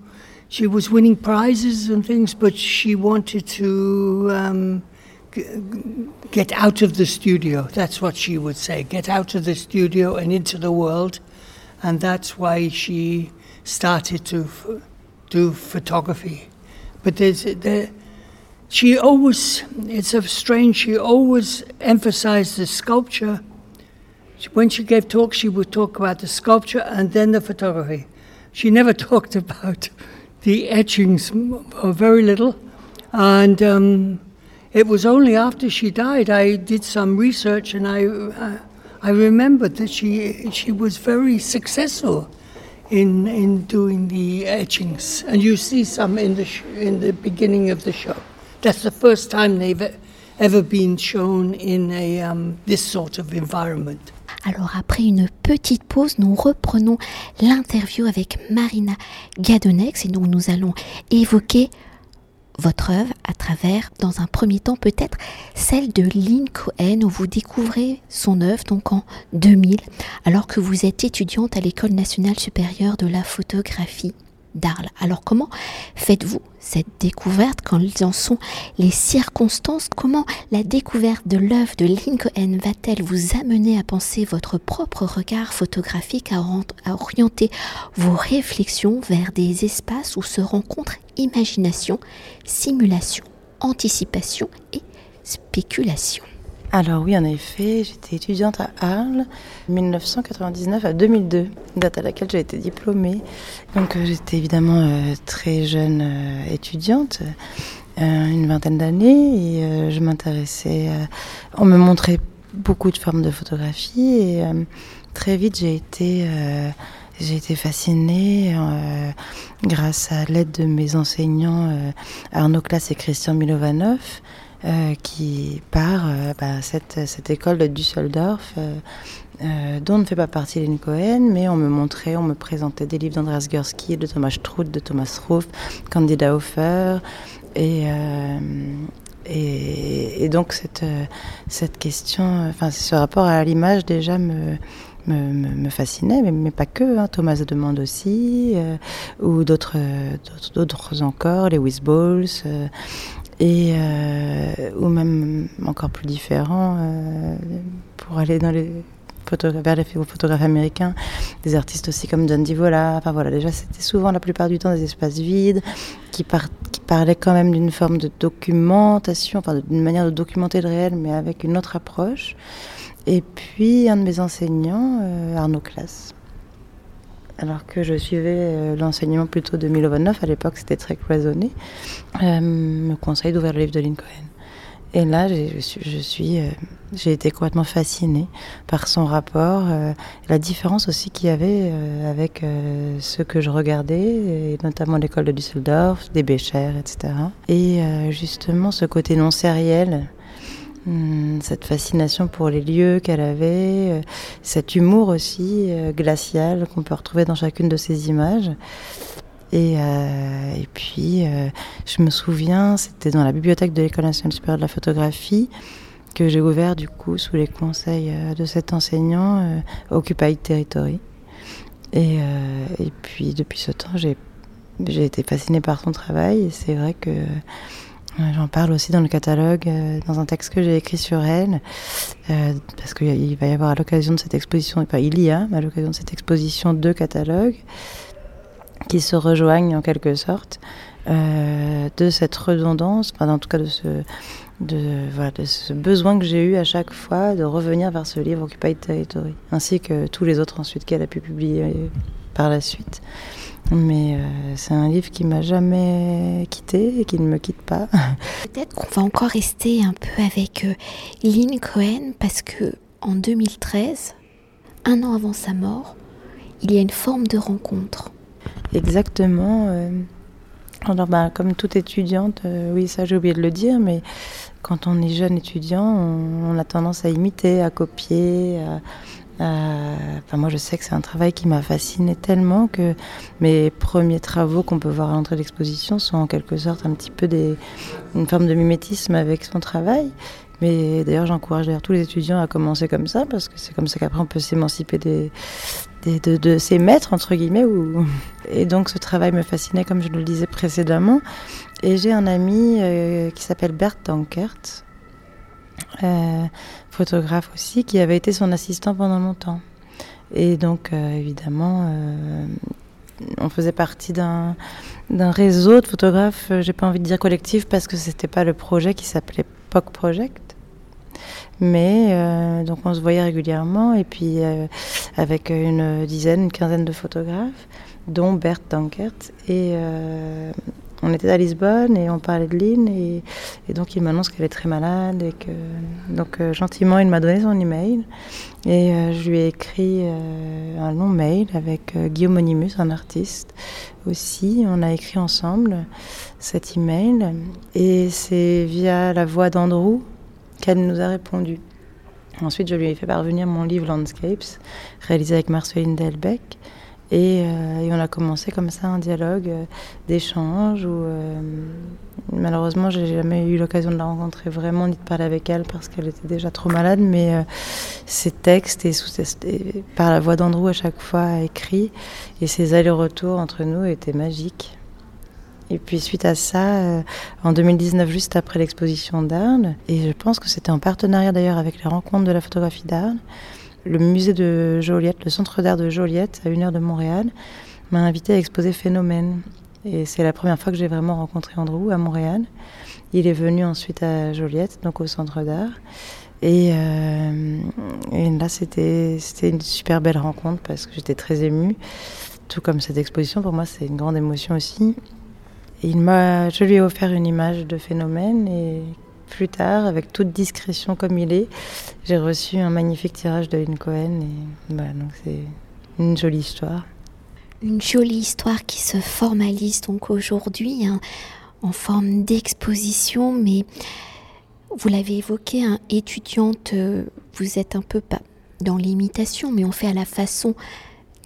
she 0.49 0.67
was 0.67 0.89
winning 0.89 1.15
prizes 1.15 1.89
and 1.89 2.05
things, 2.05 2.33
but 2.33 2.55
she 2.55 2.95
wanted 2.95 3.47
to 3.47 4.29
um, 4.31 4.83
get 6.31 6.51
out 6.51 6.81
of 6.81 6.97
the 6.97 7.05
studio. 7.05 7.63
That's 7.63 8.01
what 8.01 8.15
she 8.15 8.37
would 8.37 8.57
say. 8.57 8.83
Get 8.83 9.09
out 9.09 9.35
of 9.35 9.45
the 9.45 9.55
studio 9.55 10.15
and 10.15 10.31
into 10.31 10.57
the 10.57 10.71
world. 10.71 11.19
And 11.81 12.01
that's 12.01 12.37
why 12.37 12.69
she 12.69 13.31
started 13.63 14.25
to 14.25 14.43
f- 14.43 14.67
do 15.29 15.53
photography. 15.53 16.49
But 17.03 17.17
there's, 17.17 17.43
there, 17.43 17.89
she 18.67 18.97
always, 18.97 19.63
it's 19.87 20.13
a 20.13 20.21
strange, 20.21 20.77
she 20.77 20.97
always 20.97 21.63
emphasized 21.79 22.57
the 22.57 22.67
sculpture. 22.67 23.41
When 24.53 24.69
she 24.69 24.83
gave 24.83 25.07
talks, 25.07 25.37
she 25.37 25.49
would 25.49 25.71
talk 25.71 25.97
about 25.97 26.19
the 26.19 26.27
sculpture 26.27 26.79
and 26.79 27.11
then 27.11 27.31
the 27.31 27.41
photography. 27.41 28.07
She 28.51 28.69
never 28.69 28.93
talked 29.09 29.35
about 29.35 29.89
the 30.41 30.69
etchings, 30.69 31.31
or 31.83 31.93
very 31.93 32.23
little. 32.23 32.55
And 33.11 33.61
um, 33.61 34.19
it 34.71 34.87
was 34.87 35.05
only 35.05 35.35
after 35.35 35.69
she 35.69 35.89
died 35.89 36.29
I 36.29 36.55
did 36.55 36.83
some 36.83 37.17
research 37.17 37.73
and 37.73 37.87
I, 37.87 38.05
uh, 38.05 38.59
I 39.01 39.09
remembered 39.09 39.77
that 39.77 39.89
she, 39.89 40.49
she 40.51 40.71
was 40.71 40.97
very 40.97 41.39
successful 41.39 42.29
in, 42.89 43.27
in 43.27 43.65
doing 43.65 44.07
the 44.07 44.45
etchings. 44.47 45.23
And 45.27 45.41
you 45.41 45.57
see 45.57 45.83
some 45.83 46.17
in 46.17 46.35
the, 46.35 46.45
sh- 46.45 46.63
in 46.75 46.99
the 46.99 47.13
beginning 47.13 47.69
of 47.69 47.83
the 47.83 47.91
show. 47.91 48.15
That's 48.61 48.83
the 48.83 48.91
first 48.91 49.31
time 49.31 49.59
they've 49.59 49.95
ever 50.39 50.61
been 50.61 50.97
shown 50.97 51.53
in 51.53 51.91
a, 51.91 52.21
um, 52.21 52.57
this 52.65 52.83
sort 52.83 53.19
of 53.19 53.33
environment. 53.33 54.11
Alors 54.45 54.77
après 54.77 55.03
une 55.03 55.27
petite 55.43 55.83
pause, 55.83 56.17
nous 56.17 56.33
reprenons 56.33 56.97
l'interview 57.41 58.05
avec 58.05 58.37
Marina 58.49 58.93
Gadonex 59.37 60.05
et 60.05 60.07
donc 60.07 60.27
nous 60.27 60.49
allons 60.49 60.73
évoquer 61.11 61.69
votre 62.59 62.91
œuvre 62.91 63.13
à 63.27 63.33
travers, 63.33 63.89
dans 63.99 64.21
un 64.21 64.27
premier 64.27 64.59
temps 64.59 64.75
peut-être, 64.75 65.17
celle 65.55 65.91
de 65.91 66.03
Lynn 66.03 66.47
Cohen, 66.49 67.01
où 67.03 67.09
vous 67.09 67.27
découvrez 67.27 68.01
son 68.09 68.41
œuvre 68.41 68.63
donc 68.65 68.91
en 68.91 69.03
2000, 69.33 69.77
alors 70.25 70.47
que 70.47 70.59
vous 70.59 70.85
êtes 70.85 71.03
étudiante 71.03 71.57
à 71.57 71.61
l'École 71.61 71.91
nationale 71.91 72.39
supérieure 72.39 72.97
de 72.97 73.07
la 73.07 73.23
photographie 73.23 74.13
d'Arles. 74.55 74.89
Alors 74.99 75.21
comment 75.23 75.49
faites-vous 75.95 76.41
cette 76.59 76.87
découverte 76.99 77.59
quand 77.63 77.79
en 78.01 78.11
sont 78.11 78.37
les 78.77 78.91
circonstances? 78.91 79.87
Comment 79.95 80.25
la 80.51 80.63
découverte 80.63 81.27
de 81.27 81.37
l'œuvre 81.37 81.75
de 81.77 81.85
Lincoln 81.85 82.57
va-t-elle 82.63 83.01
vous 83.01 83.37
amener 83.39 83.77
à 83.79 83.83
penser 83.83 84.25
votre 84.25 84.57
propre 84.57 85.05
regard 85.05 85.53
photographique, 85.53 86.31
à 86.31 86.41
orienter 86.93 87.49
vos 87.95 88.15
réflexions 88.15 89.01
vers 89.07 89.31
des 89.31 89.65
espaces 89.65 90.17
où 90.17 90.21
se 90.21 90.41
rencontrent 90.41 90.97
imagination, 91.17 91.99
simulation, 92.45 93.23
anticipation 93.59 94.49
et 94.73 94.81
spéculation? 95.23 96.23
Alors 96.71 97.01
oui, 97.01 97.17
en 97.17 97.23
effet, 97.23 97.83
j'étais 97.83 98.17
étudiante 98.17 98.61
à 98.61 98.69
Arles, 98.79 99.25
1999 99.69 100.85
à 100.85 100.93
2002, 100.93 101.47
date 101.75 101.97
à 101.97 102.03
laquelle 102.03 102.29
j'ai 102.29 102.39
été 102.39 102.59
diplômée. 102.59 103.21
Donc 103.75 103.95
euh, 103.95 104.05
j'étais 104.05 104.37
évidemment 104.37 104.77
euh, 104.77 105.15
très 105.25 105.65
jeune 105.65 106.01
euh, 106.03 106.53
étudiante, 106.53 107.21
une 107.97 108.47
vingtaine 108.47 108.77
d'années, 108.77 109.57
et 109.57 109.91
je 109.91 109.99
m'intéressais, 109.99 110.87
on 111.57 111.65
me 111.65 111.75
montrait 111.75 112.17
beaucoup 112.53 112.91
de 112.91 112.97
formes 112.97 113.21
de 113.21 113.29
photographie, 113.29 114.19
et 114.21 114.43
très 115.13 115.35
vite 115.35 115.57
j'ai 115.59 115.75
été... 115.75 116.25
J'ai 117.19 117.35
été 117.35 117.55
fascinée 117.55 118.55
grâce 119.61 120.13
à 120.13 120.23
l'aide 120.23 120.51
de 120.51 120.63
mes 120.63 120.95
enseignants 120.95 121.91
Arnaud 122.31 122.61
Classe 122.61 122.91
et 122.91 122.95
Christian 122.95 123.33
Milovanov, 123.33 124.21
euh, 124.65 124.93
qui 125.03 125.61
part 125.71 126.01
euh, 126.05 126.33
bah, 126.37 126.61
cette, 126.61 126.99
cette, 127.05 127.29
école 127.29 127.57
de 127.57 127.67
Düsseldorf, 127.67 128.55
euh, 128.57 129.79
dont 129.79 129.99
ne 129.99 130.03
fait 130.03 130.17
pas 130.17 130.27
partie 130.27 130.59
Lynn 130.59 130.77
Cohen, 130.77 131.29
mais 131.31 131.47
on 131.47 131.55
me 131.55 131.69
montrait, 131.69 132.17
on 132.17 132.23
me 132.23 132.33
présentait 132.33 132.85
des 132.85 132.97
livres 132.97 133.15
d'Andreas 133.15 133.47
Gursky, 133.49 133.95
de 133.95 134.05
Thomas 134.05 134.31
Struth, 134.31 134.69
de 134.69 134.81
Thomas 134.81 135.21
Ruff, 135.29 135.47
Candida 135.89 136.35
Hofer, 136.35 136.97
et, 137.55 137.85
et, 139.25 140.27
donc 140.27 140.51
cette, 140.51 140.83
cette 141.47 141.77
question, 141.77 142.49
enfin 142.49 142.69
ce 142.69 142.95
rapport 142.95 143.25
à 143.25 143.41
l'image 143.45 143.85
déjà 143.85 144.17
me, 144.17 144.57
me, 145.07 145.15
me, 145.33 145.69
fascinait, 145.69 146.21
mais, 146.21 146.31
mais, 146.31 146.51
pas 146.51 146.65
que. 146.65 146.99
Hein. 146.99 147.07
Thomas 147.07 147.41
demande 147.47 147.79
aussi, 147.79 148.55
ou 149.21 149.45
d'autres, 149.45 149.77
d'autres 150.53 151.01
encore, 151.01 151.47
les 151.47 151.57
Whizballs 151.57 152.43
et 153.39 153.73
euh, 153.73 154.71
ou 154.77 154.87
même 154.87 155.47
encore 155.65 155.89
plus 155.89 156.05
différent 156.05 156.77
euh, 156.79 157.35
pour 157.97 158.19
aller 158.19 158.37
vers 158.37 158.51
les 158.51 158.83
photographes 159.25 160.41
américains, 160.41 160.93
des 161.43 161.55
artistes 161.55 161.87
aussi 161.89 162.07
comme 162.07 162.27
John 162.27 162.43
Divola. 162.43 162.95
Enfin 162.97 163.11
voilà, 163.11 163.31
déjà 163.31 163.51
c'était 163.51 163.81
souvent 163.81 164.11
la 164.11 164.19
plupart 164.19 164.49
du 164.49 164.59
temps 164.59 164.73
des 164.73 164.83
espaces 164.83 165.19
vides 165.19 165.61
qui, 166.11 166.25
qui 166.71 166.79
parlaient 166.81 167.15
quand 167.15 167.33
même 167.33 167.51
d'une 167.51 167.71
forme 167.71 167.97
de 167.97 168.09
documentation, 168.19 169.39
enfin 169.39 169.61
d'une 169.67 169.83
manière 169.83 170.05
de 170.05 170.11
documenter 170.11 170.61
le 170.61 170.69
réel, 170.69 170.95
mais 170.95 171.13
avec 171.13 171.43
une 171.43 171.57
autre 171.57 171.75
approche. 171.75 172.35
Et 173.07 173.21
puis 173.21 173.89
un 173.89 173.97
de 173.97 174.03
mes 174.03 174.19
enseignants, 174.19 174.99
euh, 175.01 175.37
Arnaud 175.37 175.61
Classe, 175.61 176.13
alors 177.41 177.65
que 177.65 177.83
je 177.83 177.95
suivais 177.95 178.35
euh, 178.37 178.75
l'enseignement 178.75 179.25
plutôt 179.25 179.57
de 179.57 179.67
Milovanov, 179.67 180.17
à 180.21 180.25
l'époque 180.25 180.57
c'était 180.57 180.75
très 180.75 180.95
cloisonné, 180.95 181.51
euh, 182.21 182.39
me 182.41 182.95
conseille 182.95 183.33
d'ouvrir 183.33 183.53
le 183.53 183.59
livre 183.59 183.71
de 183.71 183.79
Lincoln. 183.79 184.05
Et 184.95 185.05
là, 185.05 185.27
je 185.27 185.59
suis, 185.99 186.39
euh, 186.39 186.49
j'ai 186.93 187.13
été 187.13 187.29
complètement 187.29 187.63
fascinée 187.63 188.27
par 188.65 188.87
son 188.87 189.05
rapport, 189.05 189.65
la 190.27 190.39
différence 190.39 190.87
aussi 190.89 191.11
qu'il 191.11 191.27
y 191.27 191.29
avait 191.29 191.71
avec 192.07 192.43
ce 192.99 193.21
que 193.21 193.39
je 193.39 193.51
regardais, 193.51 194.57
notamment 194.63 194.97
l'école 194.97 195.25
de 195.25 195.31
Düsseldorf, 195.31 196.09
des 196.11 196.23
Béchers, 196.23 196.73
etc. 196.79 197.13
Et 197.47 197.81
justement, 198.09 198.71
ce 198.71 198.85
côté 198.85 199.15
non 199.15 199.29
sériel, 199.29 200.07
cette 201.41 201.65
fascination 201.65 202.27
pour 202.27 202.49
les 202.49 202.61
lieux 202.61 202.99
qu'elle 202.99 203.21
avait, 203.21 204.01
cet 204.41 204.75
humour 204.75 205.09
aussi 205.09 205.71
glacial 205.95 206.67
qu'on 206.73 206.81
peut 206.81 206.95
retrouver 206.95 207.25
dans 207.25 207.35
chacune 207.35 207.69
de 207.69 207.77
ses 207.77 208.09
images. 208.09 208.51
Et, 209.51 209.75
euh, 209.77 210.55
et 210.55 210.67
puis, 210.73 211.25
euh, 211.25 211.49
je 211.85 212.03
me 212.03 212.09
souviens, 212.09 212.77
c'était 212.77 213.09
dans 213.09 213.23
la 213.23 213.31
bibliothèque 213.31 213.73
de 213.73 213.81
l'École 213.81 214.05
nationale 214.05 214.33
supérieure 214.33 214.57
de 214.57 214.61
la 214.61 214.67
photographie 214.67 215.49
que 216.13 216.27
j'ai 216.27 216.41
ouvert 216.41 216.75
du 216.75 216.87
coup 216.87 217.17
sous 217.17 217.35
les 217.35 217.47
conseils 217.47 218.09
euh, 218.09 218.33
de 218.33 218.45
cet 218.45 218.73
enseignant 218.73 219.39
euh, 219.39 219.59
Occupied 219.89 220.37
Territory. 220.37 220.99
Et, 221.93 222.17
euh, 222.19 222.65
et 222.79 222.91
puis 223.01 223.33
depuis 223.33 223.59
ce 223.59 223.71
temps, 223.71 223.95
j'ai 223.95 224.15
été 225.03 225.23
fascinée 225.23 225.61
par 225.61 225.81
son 225.81 225.91
travail 225.91 226.49
c'est 226.51 226.75
vrai 226.75 226.93
que 226.93 227.09
J'en 228.35 228.47
parle 228.47 228.71
aussi 228.71 228.91
dans 228.91 228.99
le 228.99 229.07
catalogue, 229.07 229.69
dans 230.05 230.19
un 230.19 230.25
texte 230.25 230.53
que 230.53 230.61
j'ai 230.61 230.75
écrit 230.75 230.97
sur 230.97 231.23
elle, 231.23 231.61
euh, 232.29 232.53
parce 232.75 232.93
qu'il 232.93 233.37
va 233.37 233.47
y 233.47 233.53
avoir 233.53 233.69
à 233.69 233.75
l'occasion 233.75 234.13
de 234.13 234.19
cette 234.19 234.33
exposition, 234.33 234.81
enfin 234.81 234.97
il 234.97 235.19
y 235.19 235.31
a 235.31 235.47
à 235.53 235.61
l'occasion 235.61 235.89
de 235.89 235.95
cette 235.95 236.11
exposition 236.11 236.73
deux 236.73 236.93
catalogues 236.93 237.55
qui 238.89 238.99
se 238.99 239.15
rejoignent 239.15 239.75
en 239.77 239.81
quelque 239.81 240.15
sorte 240.15 240.59
euh, 241.07 241.89
de 241.95 242.09
cette 242.09 242.35
redondance, 242.35 243.13
en 243.19 243.39
tout 243.39 243.47
cas 243.47 243.57
de 243.57 243.65
ce, 243.65 243.87
de, 244.59 245.07
ce 245.45 245.71
besoin 245.71 246.19
que 246.19 246.25
j'ai 246.25 246.43
eu 246.43 246.57
à 246.57 246.65
chaque 246.65 246.91
fois 246.91 247.35
de 247.35 247.43
revenir 247.45 247.89
vers 247.91 248.05
ce 248.05 248.19
livre 248.19 248.43
Occupied 248.43 248.75
Territory, 248.75 249.33
ainsi 249.53 249.79
que 249.79 250.07
tous 250.07 250.25
les 250.25 250.39
autres 250.39 250.59
ensuite 250.59 250.83
qu'elle 250.83 251.01
a 251.01 251.07
pu 251.07 251.21
publier 251.21 251.89
par 252.33 252.49
la 252.49 252.59
suite. 252.59 253.01
Mais 253.71 254.15
euh, 254.15 254.55
c'est 254.55 254.73
un 254.73 254.89
livre 254.89 255.11
qui 255.11 255.23
m'a 255.23 255.41
jamais 255.41 256.47
quitté 256.49 256.99
et 256.99 257.05
qui 257.05 257.19
ne 257.19 257.27
me 257.27 257.37
quitte 257.37 257.61
pas. 257.61 257.87
Peut-être 258.53 258.75
qu'on 258.75 258.87
va 259.01 259.01
encore 259.03 259.29
rester 259.29 259.83
un 259.83 259.93
peu 259.93 260.23
avec 260.23 260.65
euh, 260.65 260.73
Lynn 261.23 261.59
Cohen 261.59 262.13
parce 262.17 262.41
que 262.41 262.73
en 263.01 263.15
2013, 263.15 264.15
un 264.85 265.03
an 265.03 265.13
avant 265.13 265.33
sa 265.33 265.53
mort, 265.53 265.95
il 266.61 266.71
y 266.73 266.77
a 266.77 266.81
une 266.81 266.89
forme 266.89 267.27
de 267.27 267.37
rencontre 267.37 268.11
Exactement. 268.73 269.67
Euh, 269.69 269.89
alors, 270.85 271.07
bah, 271.07 271.29
comme 271.33 271.53
toute 271.53 271.75
étudiante, 271.75 272.41
euh, 272.45 272.73
oui, 272.73 272.87
ça 272.87 273.05
j'ai 273.05 273.17
oublié 273.17 273.33
de 273.33 273.41
le 273.41 273.51
dire, 273.51 273.79
mais 273.79 274.01
quand 274.61 274.87
on 274.87 275.01
est 275.01 275.09
jeune 275.09 275.37
étudiant, 275.37 275.85
on, 275.85 276.57
a 276.57 276.63
tendance 276.63 277.05
à 277.05 277.09
imiter, 277.09 277.61
à 277.61 277.69
copier. 277.69 278.59
Enfin, 279.39 280.37
moi, 280.37 280.49
je 280.49 280.57
sais 280.57 280.77
que 280.77 280.83
c'est 280.83 280.93
un 280.93 281.01
travail 281.01 281.31
qui 281.31 281.47
m'a 281.47 281.61
fasciné 281.61 282.15
tellement 282.15 282.67
que 282.67 282.93
mes 283.39 283.69
premiers 283.69 284.19
travaux 284.19 284.63
qu'on 284.63 284.79
peut 284.79 284.89
voir 284.89 285.11
à 285.11 285.13
l'entrée 285.13 285.35
de 285.35 285.39
l'exposition 285.39 285.97
sont 285.97 286.17
en 286.17 286.27
quelque 286.27 286.57
sorte 286.57 286.85
un 286.85 286.91
petit 286.91 287.11
peu 287.11 287.27
des, 287.27 287.55
une 288.15 288.27
forme 288.27 288.47
de 288.47 288.53
mimétisme 288.53 289.15
avec 289.15 289.45
son 289.45 289.59
travail. 289.59 290.11
Mais 290.61 291.05
d'ailleurs, 291.05 291.25
j'encourage 291.25 291.69
tous 291.83 291.93
les 291.93 292.01
étudiants 292.01 292.41
à 292.41 292.47
commencer 292.47 292.87
comme 292.87 293.07
ça, 293.07 293.25
parce 293.25 293.47
que 293.47 293.53
c'est 293.55 293.73
comme 293.73 293.87
ça 293.87 293.97
qu'après 293.97 294.19
on 294.19 294.25
peut 294.25 294.41
s'émanciper 294.41 294.97
de, 294.97 295.29
de, 296.05 296.57
ses 296.57 296.79
maîtres, 296.79 297.13
entre 297.13 297.35
guillemets. 297.35 297.65
Et 298.51 298.65
donc 298.65 298.89
ce 298.89 298.97
travail 298.97 299.31
me 299.31 299.41
fascinait, 299.41 299.85
comme 299.85 300.01
je 300.01 300.09
le 300.09 300.23
disais 300.23 300.47
précédemment. 300.47 301.21
Et 301.81 301.97
j'ai 301.97 302.11
un 302.11 302.27
ami 302.27 302.77
euh, 302.79 303.29
qui 303.31 303.43
s'appelle 303.43 303.71
Bert 303.71 303.95
Dankert, 304.03 304.83
euh, 306.03 306.45
photographe 306.89 307.49
aussi, 307.53 307.83
qui 307.83 307.99
avait 307.99 308.17
été 308.17 308.31
son 308.31 308.51
assistant 308.51 308.95
pendant 308.95 309.19
longtemps. 309.19 309.59
Et 310.33 310.57
donc, 310.57 310.89
euh, 310.93 311.17
évidemment, 311.17 311.87
euh, 311.89 312.45
on 313.39 313.49
faisait 313.49 313.71
partie 313.71 314.13
d'un 314.13 314.55
réseau 315.09 315.81
de 315.81 315.87
photographes, 315.87 316.51
j'ai 316.61 316.73
pas 316.73 316.87
envie 316.87 316.99
de 316.99 317.05
dire 317.05 317.19
collectif 317.19 317.65
parce 317.67 317.87
que 317.87 317.97
c'était 317.97 318.27
pas 318.27 318.43
le 318.43 318.53
projet 318.53 318.93
qui 318.93 319.05
s'appelait 319.05 319.45
POC 319.69 319.91
Project, 319.91 320.55
mais 321.59 322.63
donc 322.63 322.79
on 322.85 322.93
se 322.93 323.01
voyait 323.01 323.21
régulièrement 323.21 323.93
et 323.93 324.05
puis 324.05 324.37
avec 325.17 325.49
une 325.49 326.05
dizaine, 326.05 326.43
une 326.43 326.51
quinzaine 326.51 326.85
de 326.85 326.93
photographes, 326.93 327.67
dont 328.07 328.31
Bert 328.31 328.61
Dankert. 328.69 329.11
Et 329.49 329.75
on 331.01 331.13
était 331.13 331.29
à 331.29 331.37
Lisbonne 331.37 331.95
et 331.97 332.09
on 332.09 332.19
parlait 332.19 332.47
de 332.47 332.57
Lynn 332.57 332.87
et, 332.87 333.23
donc 333.73 333.95
il 333.95 334.03
m'annonce 334.03 334.29
qu'elle 334.29 334.45
est 334.45 334.49
très 334.49 334.67
malade 334.67 335.23
et 335.23 335.31
que 335.31 335.51
donc 336.09 336.41
euh, 336.41 336.53
gentiment 336.53 336.99
il 336.99 337.07
m'a 337.07 337.19
donné 337.19 337.41
son 337.41 337.57
email 337.59 338.03
et 338.65 338.93
euh, 338.93 339.13
je 339.13 339.29
lui 339.29 339.37
ai 339.39 339.47
écrit 339.47 340.01
euh, 340.03 340.79
un 340.79 340.91
long 340.91 341.07
mail 341.07 341.47
avec 341.53 341.95
Guillaume 341.95 342.37
Onimus, 342.37 342.73
un 342.79 342.91
artiste 342.91 343.53
aussi. 344.05 344.65
On 344.67 344.81
a 344.81 344.91
écrit 344.91 345.19
ensemble 345.19 345.85
cet 346.39 346.75
email 346.75 347.33
et 347.75 348.09
c'est 348.09 348.65
via 348.65 349.13
la 349.13 349.25
voix 349.25 349.49
d'Andrew 349.49 350.01
qu'elle 350.61 350.85
nous 350.85 350.99
a 350.99 351.07
répondu. 351.07 351.59
Ensuite, 352.41 352.69
je 352.69 352.75
lui 352.75 352.87
ai 352.87 352.95
fait 352.95 353.05
parvenir 353.05 353.47
mon 353.47 353.63
livre 353.63 353.87
Landscapes, 353.87 354.59
réalisé 355.01 355.35
avec 355.35 355.49
Marceline 355.49 355.95
Delbecq. 355.95 356.57
Et, 357.11 357.43
euh, 357.43 357.79
et, 357.79 357.91
on 357.91 357.99
a 357.99 358.07
commencé 358.07 358.51
comme 358.51 358.69
ça 358.69 358.87
un 358.87 358.99
dialogue 358.99 359.49
euh, 359.49 359.63
d'échange 360.07 360.85
où 360.85 360.89
euh, 360.89 361.41
malheureusement 362.31 362.91
j'ai 362.91 363.07
jamais 363.07 363.47
eu 363.47 363.57
l'occasion 363.57 363.89
de 363.89 363.95
la 363.95 364.05
rencontrer 364.05 364.51
vraiment 364.51 364.87
ni 364.87 364.93
de 364.93 365.01
parler 365.01 365.23
avec 365.23 365.49
elle 365.49 365.63
parce 365.63 365.87
qu'elle 365.87 366.07
était 366.07 366.27
déjà 366.27 366.51
trop 366.51 366.69
malade 366.69 366.99
mais 366.99 367.33
euh, 367.33 367.41
ses 368.05 368.29
textes 368.29 368.85
et, 368.85 369.83
par 369.95 370.11
la 370.11 370.19
voix 370.19 370.35
d'Andrew 370.35 370.67
à 370.67 370.73
chaque 370.73 371.01
fois 371.01 371.39
écrit 371.39 371.91
et 372.41 372.47
ses 372.47 372.75
allers-retours 372.75 373.39
entre 373.39 373.63
nous 373.63 373.85
étaient 373.85 374.13
magiques. 374.13 374.77
Et 375.71 375.77
puis 375.77 375.99
suite 375.99 376.25
à 376.25 376.33
ça, 376.33 377.03
en 377.43 377.53
2019, 377.53 378.09
juste 378.09 378.35
après 378.35 378.57
l'exposition 378.57 379.21
d'Arles, 379.21 379.75
et 379.87 380.07
je 380.07 380.11
pense 380.13 380.39
que 380.39 380.49
c'était 380.49 380.71
en 380.71 380.79
partenariat 380.79 381.31
d'ailleurs 381.31 381.59
avec 381.59 381.83
les 381.83 381.87
rencontres 381.87 382.23
de 382.23 382.31
la 382.31 382.41
photographie 382.41 382.87
d'Arles, 382.87 383.17
le 383.89 383.97
musée 383.97 384.33
de 384.33 384.79
Joliette, 384.81 385.25
le 385.25 385.31
centre 385.31 385.63
d'art 385.63 385.75
de 385.75 385.89
Joliette, 385.89 386.41
à 386.45 386.49
une 386.49 386.61
heure 386.61 386.71
de 386.71 386.77
Montréal, 386.77 387.25
m'a 387.91 387.99
invité 387.99 388.33
à 388.33 388.37
exposer 388.37 388.71
Phénomène. 388.71 389.41
Et 389.83 390.05
c'est 390.05 390.23
la 390.23 390.31
première 390.31 390.59
fois 390.59 390.71
que 390.71 390.77
j'ai 390.77 390.87
vraiment 390.87 391.15
rencontré 391.15 391.53
Andrew 391.57 391.89
à 391.89 391.97
Montréal. 391.97 392.43
Il 393.13 393.25
est 393.25 393.33
venu 393.33 393.65
ensuite 393.65 394.03
à 394.03 394.31
Joliette, 394.31 394.79
donc 394.83 395.01
au 395.01 395.07
centre 395.07 395.41
d'art. 395.41 395.71
Et, 396.43 396.69
euh, 396.71 397.61
là, 398.11 398.47
c'était 398.47 399.17
une 399.41 399.61
super 399.61 400.01
belle 400.01 400.19
rencontre 400.19 400.61
parce 400.61 400.85
que 400.85 400.93
j'étais 400.93 401.15
très 401.15 401.43
émue. 401.43 401.75
Tout 402.47 402.61
comme 402.61 402.81
cette 402.81 402.97
exposition, 402.97 403.41
pour 403.41 403.53
moi, 403.53 403.65
c'est 403.65 403.87
une 403.87 403.97
grande 403.97 404.17
émotion 404.17 404.55
aussi. 404.55 404.95
Il 405.81 405.95
je 405.95 406.63
lui 406.63 406.75
ai 406.75 406.81
offert 406.81 407.11
une 407.11 407.25
image 407.25 407.65
de 407.65 407.77
phénomène 407.77 408.47
et 408.47 408.83
plus 409.29 409.47
tard, 409.47 409.85
avec 409.85 410.11
toute 410.11 410.31
discrétion 410.31 410.95
comme 410.95 411.17
il 411.17 411.31
est, 411.31 411.47
j'ai 412.05 412.17
reçu 412.17 412.57
un 412.57 412.69
magnifique 412.69 413.13
tirage 413.13 413.49
de 413.49 413.57
Lynn 413.57 413.77
Cohen 413.77 414.21
et 414.21 414.73
bah, 414.73 414.83
donc 414.93 415.11
c'est 415.23 415.39
une 415.99 416.17
jolie 416.17 416.39
histoire. 416.39 416.85
Une 417.61 417.81
jolie 417.81 418.17
histoire 418.17 418.65
qui 418.65 418.81
se 418.81 418.97
formalise 418.97 419.81
donc 419.81 420.09
aujourd'hui 420.09 420.85
hein, 420.85 420.99
en 421.61 421.71
forme 421.71 422.23
d'exposition, 422.23 423.31
mais 423.31 423.65
vous 424.77 424.89
l'avez 424.89 425.17
évoqué, 425.17 425.63
hein, 425.63 425.79
étudiante, 425.89 426.71
euh, 426.73 427.05
vous 427.33 427.59
êtes 427.59 427.75
un 427.75 427.81
peu 427.81 428.01
pas 428.01 428.21
dans 428.61 428.77
l'imitation, 428.77 429.51
mais 429.51 429.65
on 429.65 429.71
fait 429.71 429.87
à 429.87 429.93
la 429.93 430.05
façon 430.05 430.55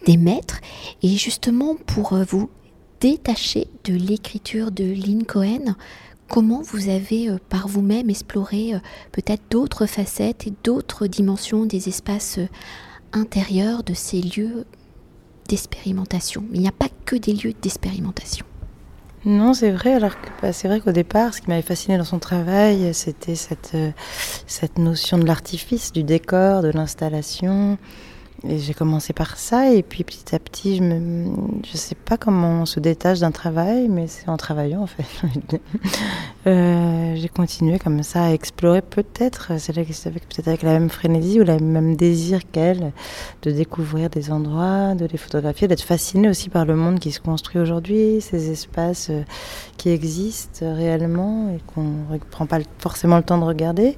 des 0.06 0.18
maîtres. 0.18 0.60
Et 1.02 1.10
justement, 1.10 1.76
pour 1.76 2.14
euh, 2.14 2.24
vous 2.24 2.50
détaché 3.00 3.68
de 3.84 3.94
l'écriture 3.94 4.72
de 4.72 4.86
Lynn 4.86 5.26
Cohen, 5.26 5.76
comment 6.30 6.62
vous 6.62 6.90
avez 6.90 7.30
euh, 7.30 7.38
par 7.50 7.68
vous-même 7.68 8.10
exploré 8.10 8.76
euh, 8.76 8.80
peut-être 9.12 9.44
d'autres 9.50 9.86
facettes 9.86 10.48
et 10.48 10.54
d'autres 10.64 11.08
dimensions 11.08 11.66
des 11.66 11.90
espaces 11.90 12.40
euh, 12.40 12.48
intérieurs 13.14 13.84
de 13.84 13.94
ces 13.94 14.22
lieux 14.22 14.66
d'expérimentation? 15.48 16.44
Il 16.54 16.62
n'y 16.62 16.68
a 16.68 16.72
pas 16.72 16.90
que 17.06 17.16
des 17.16 17.34
lieux 17.34 17.54
d'expérimentation. 17.62 18.46
Non, 19.26 19.54
c'est 19.54 19.72
vrai. 19.72 19.94
Alors 19.94 20.14
bah, 20.42 20.52
c'est 20.52 20.68
vrai 20.68 20.82
qu'au 20.82 20.92
départ, 20.92 21.34
ce 21.34 21.42
qui 21.42 21.50
m'avait 21.50 21.62
fasciné 21.62 21.98
dans 21.98 22.04
son 22.04 22.20
travail, 22.20 22.94
c'était 22.94 23.36
cette 23.36 24.78
notion 24.78 25.18
de 25.18 25.26
l'artifice, 25.26 25.94
du 25.94 26.04
décor, 26.04 26.62
de 26.62 26.70
l'installation, 26.70 27.78
et 28.48 28.60
j'ai 28.60 28.74
commencé 28.74 29.14
par 29.14 29.38
ça, 29.38 29.72
et 29.72 29.84
puis 29.84 30.04
petit 30.04 30.36
à 30.36 30.40
petit, 30.40 30.78
je 30.78 30.84
ne 30.84 31.32
je 31.66 31.78
sais 31.78 31.96
pas 31.96 32.18
comment 32.18 32.62
on 32.62 32.66
se 32.66 32.82
détache 32.82 33.20
d'un 33.20 33.32
travail, 33.32 33.88
mais 33.88 34.08
c'est 34.08 34.28
en 34.28 34.36
travaillant 34.36 34.82
en 34.82 34.88
fait. 34.88 35.06
euh, 36.48 37.16
j'ai 37.16 37.30
continué 37.30 37.80
comme 37.80 38.04
ça 38.04 38.26
à 38.26 38.32
explorer 38.32 38.82
peut-être, 38.82 39.54
c'est 39.60 39.74
là 39.74 39.84
peut-être 39.84 40.48
avec 40.48 40.62
la 40.62 40.74
même 40.74 40.90
frénésie 40.90 41.40
ou 41.40 41.46
le 41.46 41.58
même 41.60 41.96
désir 41.96 42.42
qu'elle, 42.52 42.92
de 43.44 43.52
découvrir 43.52 44.10
des 44.10 44.30
endroits, 44.30 44.94
de 44.94 45.06
les 45.06 45.18
photographier, 45.18 45.70
d'être 45.70 45.84
fasciné 45.84 46.28
aussi 46.28 46.50
par 46.50 46.66
le 46.66 46.76
monde 46.76 47.00
qui 47.00 47.14
se 47.14 47.22
construit 47.22 47.62
aujourd'hui, 47.62 48.20
ces 48.20 48.52
espaces 48.52 49.10
euh, 49.10 49.24
qui 49.78 49.90
existent 49.90 50.66
réellement 50.76 51.50
et 51.50 51.60
qu'on 51.74 51.84
ne 52.12 52.18
prend 52.30 52.46
pas 52.46 52.60
forcément 52.80 53.18
le 53.18 53.24
temps 53.24 53.38
de 53.38 53.46
regarder. 53.46 53.98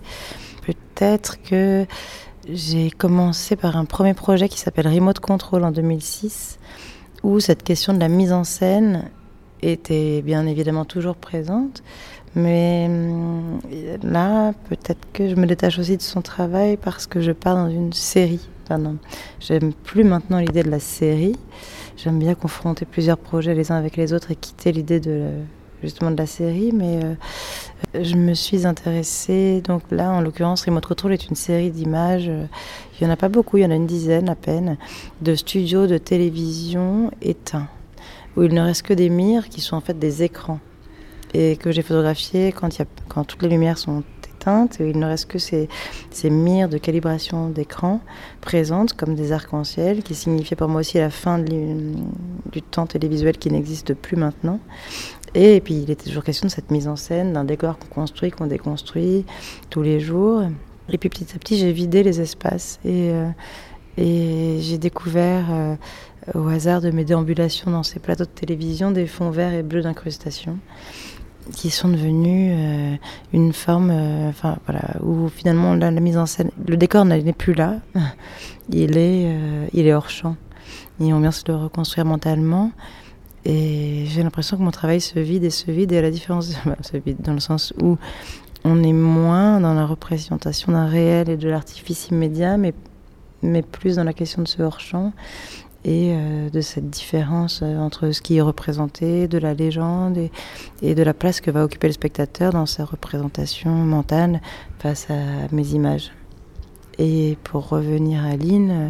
Peut-être 0.62 1.41
que 1.41 1.86
j'ai 2.47 2.91
commencé 2.91 3.55
par 3.55 3.77
un 3.77 3.86
premier 3.86 4.13
projet 4.13 4.49
qui 4.49 4.60
s'appelle 4.60 4.88
Remote 4.88 5.19
Control 5.19 5.63
en 5.63 5.71
2006, 5.71 6.60
où 7.23 7.39
cette 7.39 7.63
question 7.63 7.93
de 7.93 7.99
la 7.99 8.08
mise 8.08 8.31
en 8.31 8.43
scène 8.43 9.10
était 9.62 10.21
bien 10.21 10.45
évidemment 10.45 10.86
toujours 10.86 11.15
présente. 11.15 11.84
Mais 12.36 12.86
hum, 12.88 13.60
là, 14.03 14.53
peut-être 14.69 15.08
que 15.13 15.29
je 15.29 15.36
me 15.36 15.45
détache 15.45 15.79
aussi 15.79 15.97
de 15.97 16.01
son 16.01 16.21
travail 16.21 16.77
parce 16.77 17.08
que 17.08 17.21
je 17.21 17.31
pars 17.31 17.55
dans 17.55 17.69
une 17.69 17.93
série. 17.93 18.47
J'aime 19.39 19.73
plus 19.73 20.03
maintenant 20.03 20.39
l'idée 20.39 20.63
de 20.63 20.71
la 20.71 20.79
série. 20.79 21.36
J'aime 21.97 22.19
bien 22.19 22.36
confronter 22.36 22.86
plusieurs 22.86 23.17
projets 23.17 23.53
les 23.53 23.71
uns 23.71 23.75
avec 23.75 23.95
les 23.95 24.12
autres 24.12 24.31
et 24.31 24.36
quitter 24.36 24.71
l'idée 24.71 24.99
de 24.99 25.29
justement 25.86 26.12
de 26.12 26.17
la 26.17 26.26
série, 26.26 26.71
mais 26.74 27.00
euh, 27.04 28.04
je 28.04 28.15
me 28.15 28.34
suis 28.34 28.65
intéressée, 28.65 29.62
donc 29.62 29.84
là 29.91 30.12
en 30.12 30.21
l'occurrence 30.21 30.65
Remote 30.65 30.86
Control 30.86 31.13
est 31.13 31.28
une 31.28 31.36
série 31.36 31.71
d'images, 31.71 32.26
il 32.26 33.06
n'y 33.06 33.08
en 33.08 33.13
a 33.13 33.17
pas 33.17 33.30
beaucoup, 33.30 33.58
il 33.58 33.63
y 33.63 33.65
en 33.65 33.71
a 33.71 33.76
une 33.76 33.88
dizaine 33.88 34.30
à 34.30 34.36
peine, 34.36 34.78
de 35.21 35.36
studios 35.36 35.88
de 35.88 35.98
télévision 35.98 37.12
éteints, 37.21 37.67
où 38.36 38.43
il 38.43 38.54
ne 38.54 38.62
reste 38.62 38.84
que 38.84 38.93
des 38.93 39.10
mires 39.10 39.50
qui 39.50 39.62
sont 39.62 39.78
en 39.78 39.82
fait 39.82 39.98
des 39.98 40.24
écrans, 40.24 40.60
et 41.34 41.58
que 41.58 41.71
j'ai 41.71 41.82
photographiés 41.82 42.52
quand, 42.52 42.69
quand 43.08 43.24
toutes 43.24 43.43
les 43.43 43.50
lumières 43.50 43.78
sont 43.78 44.04
il 44.79 44.99
ne 44.99 45.05
reste 45.05 45.27
que 45.27 45.39
ces, 45.39 45.69
ces 46.12 46.29
mires 46.29 46.69
de 46.69 46.77
calibration 46.77 47.49
d'écran 47.49 48.01
présentes 48.41 48.93
comme 48.93 49.15
des 49.15 49.31
arcs-en-ciel, 49.31 50.03
qui 50.03 50.15
signifiaient 50.15 50.55
pour 50.55 50.67
moi 50.67 50.81
aussi 50.81 50.97
la 50.97 51.10
fin 51.10 51.39
du 51.39 52.62
temps 52.62 52.86
télévisuel 52.86 53.38
qui 53.38 53.49
n'existe 53.51 53.93
plus 53.93 54.17
maintenant. 54.17 54.60
Et 55.34 55.60
puis 55.60 55.75
il 55.75 55.91
était 55.91 56.05
toujours 56.05 56.23
question 56.23 56.47
de 56.47 56.51
cette 56.51 56.71
mise 56.71 56.88
en 56.88 56.95
scène, 56.95 57.34
d'un 57.34 57.43
décor 57.43 57.77
qu'on 57.77 58.01
construit, 58.01 58.31
qu'on 58.31 58.47
déconstruit 58.47 59.25
tous 59.69 59.81
les 59.81 59.99
jours. 59.99 60.43
Et 60.89 60.97
puis 60.97 61.10
petit 61.10 61.27
à 61.36 61.39
petit, 61.39 61.58
j'ai 61.58 61.71
vidé 61.71 62.03
les 62.03 62.21
espaces 62.21 62.79
et, 62.86 63.12
euh, 63.12 63.29
j'ai 63.97 64.77
découvert 64.77 65.45
euh, 65.51 65.75
au 66.34 66.47
hasard 66.47 66.81
de 66.81 66.91
mes 66.91 67.03
déambulations 67.03 67.71
dans 67.71 67.84
ces 67.84 67.99
plateaux 67.99 68.25
de 68.25 68.29
télévision 68.29 68.91
des 68.91 69.08
fonds 69.08 69.29
verts 69.29 69.53
et 69.53 69.63
bleus 69.63 69.81
d'incrustation 69.81 70.58
qui 71.51 71.69
sont 71.69 71.89
devenus 71.89 72.53
euh, 72.55 72.95
une 73.34 73.53
forme, 73.53 73.91
enfin 74.29 74.58
voilà, 74.65 74.95
où 75.01 75.29
finalement 75.29 75.75
la, 75.75 75.91
mise 75.91 76.17
en 76.17 76.25
scène, 76.25 76.51
le 76.67 76.77
décor 76.77 77.05
n'est 77.05 77.34
plus 77.34 77.53
là, 77.53 77.75
il 78.69 78.97
est, 78.97 79.38
il 79.73 79.88
est 79.88 79.93
hors 79.93 80.10
champ. 80.10 80.36
Et 80.99 81.13
on 81.13 81.19
vient 81.19 81.31
se 81.31 81.43
le 81.47 81.55
reconstruire 81.55 82.05
mentalement. 82.05 82.71
Et 83.43 84.05
j'ai 84.08 84.23
l'impression 84.23 84.58
que 84.58 84.63
mon 84.63 84.71
travail 84.71 84.99
se 84.99 85.19
vide 85.19 85.43
et 85.43 85.51
se 85.51 85.69
vide, 85.69 85.91
et 85.91 85.99
à 85.99 86.01
la 86.01 86.12
différence, 86.12 86.49
se 86.81 86.97
vide 86.97 87.17
dans 87.21 87.34
le 87.34 87.39
sens 87.39 87.73
où 87.81 87.97
on 88.63 88.84
est 88.84 88.93
moins 88.93 89.60
dans 89.60 89.75
la 89.75 89.86
représentation 89.86 90.71
d'un 90.71 90.88
réel 90.88 91.29
et 91.29 91.38
de 91.38 91.47
l'artifice 91.47 92.08
immédiat, 92.10 92.58
mais, 92.58 92.73
mais 93.43 93.62
plus 93.62 93.97
dans 93.97 94.03
la 94.03 94.13
question 94.13 94.41
de 94.41 94.47
ce 94.47 94.63
hors-champ 94.63 95.13
et 95.86 96.13
euh, 96.13 96.50
de 96.50 96.62
cette 96.62 96.89
différence 96.89 97.62
euh, 97.62 97.78
entre 97.78 98.12
ce 98.12 98.21
qui 98.21 98.38
est 98.38 98.41
représenté, 98.41 99.28
de 99.28 99.38
la 99.38 99.54
légende 99.54 100.17
et, 100.17 100.32
et, 100.82 100.95
de 100.95 101.04
la 101.04 101.13
place 101.13 101.41
que 101.41 101.52
va 101.52 101.63
occuper 101.63 101.88
le 101.88 101.93
spectateur 101.93 102.52
dans 102.52 102.65
sa 102.65 102.86
représentation 102.86 103.69
mentale 103.69 104.41
face 104.80 105.08
à 105.12 105.13
mes 105.52 105.67
images. 105.69 106.12
Et 106.98 107.38
pour 107.43 107.69
revenir 107.69 108.26
à 108.26 108.36
Lynn, 108.36 108.71
euh, 108.71 108.89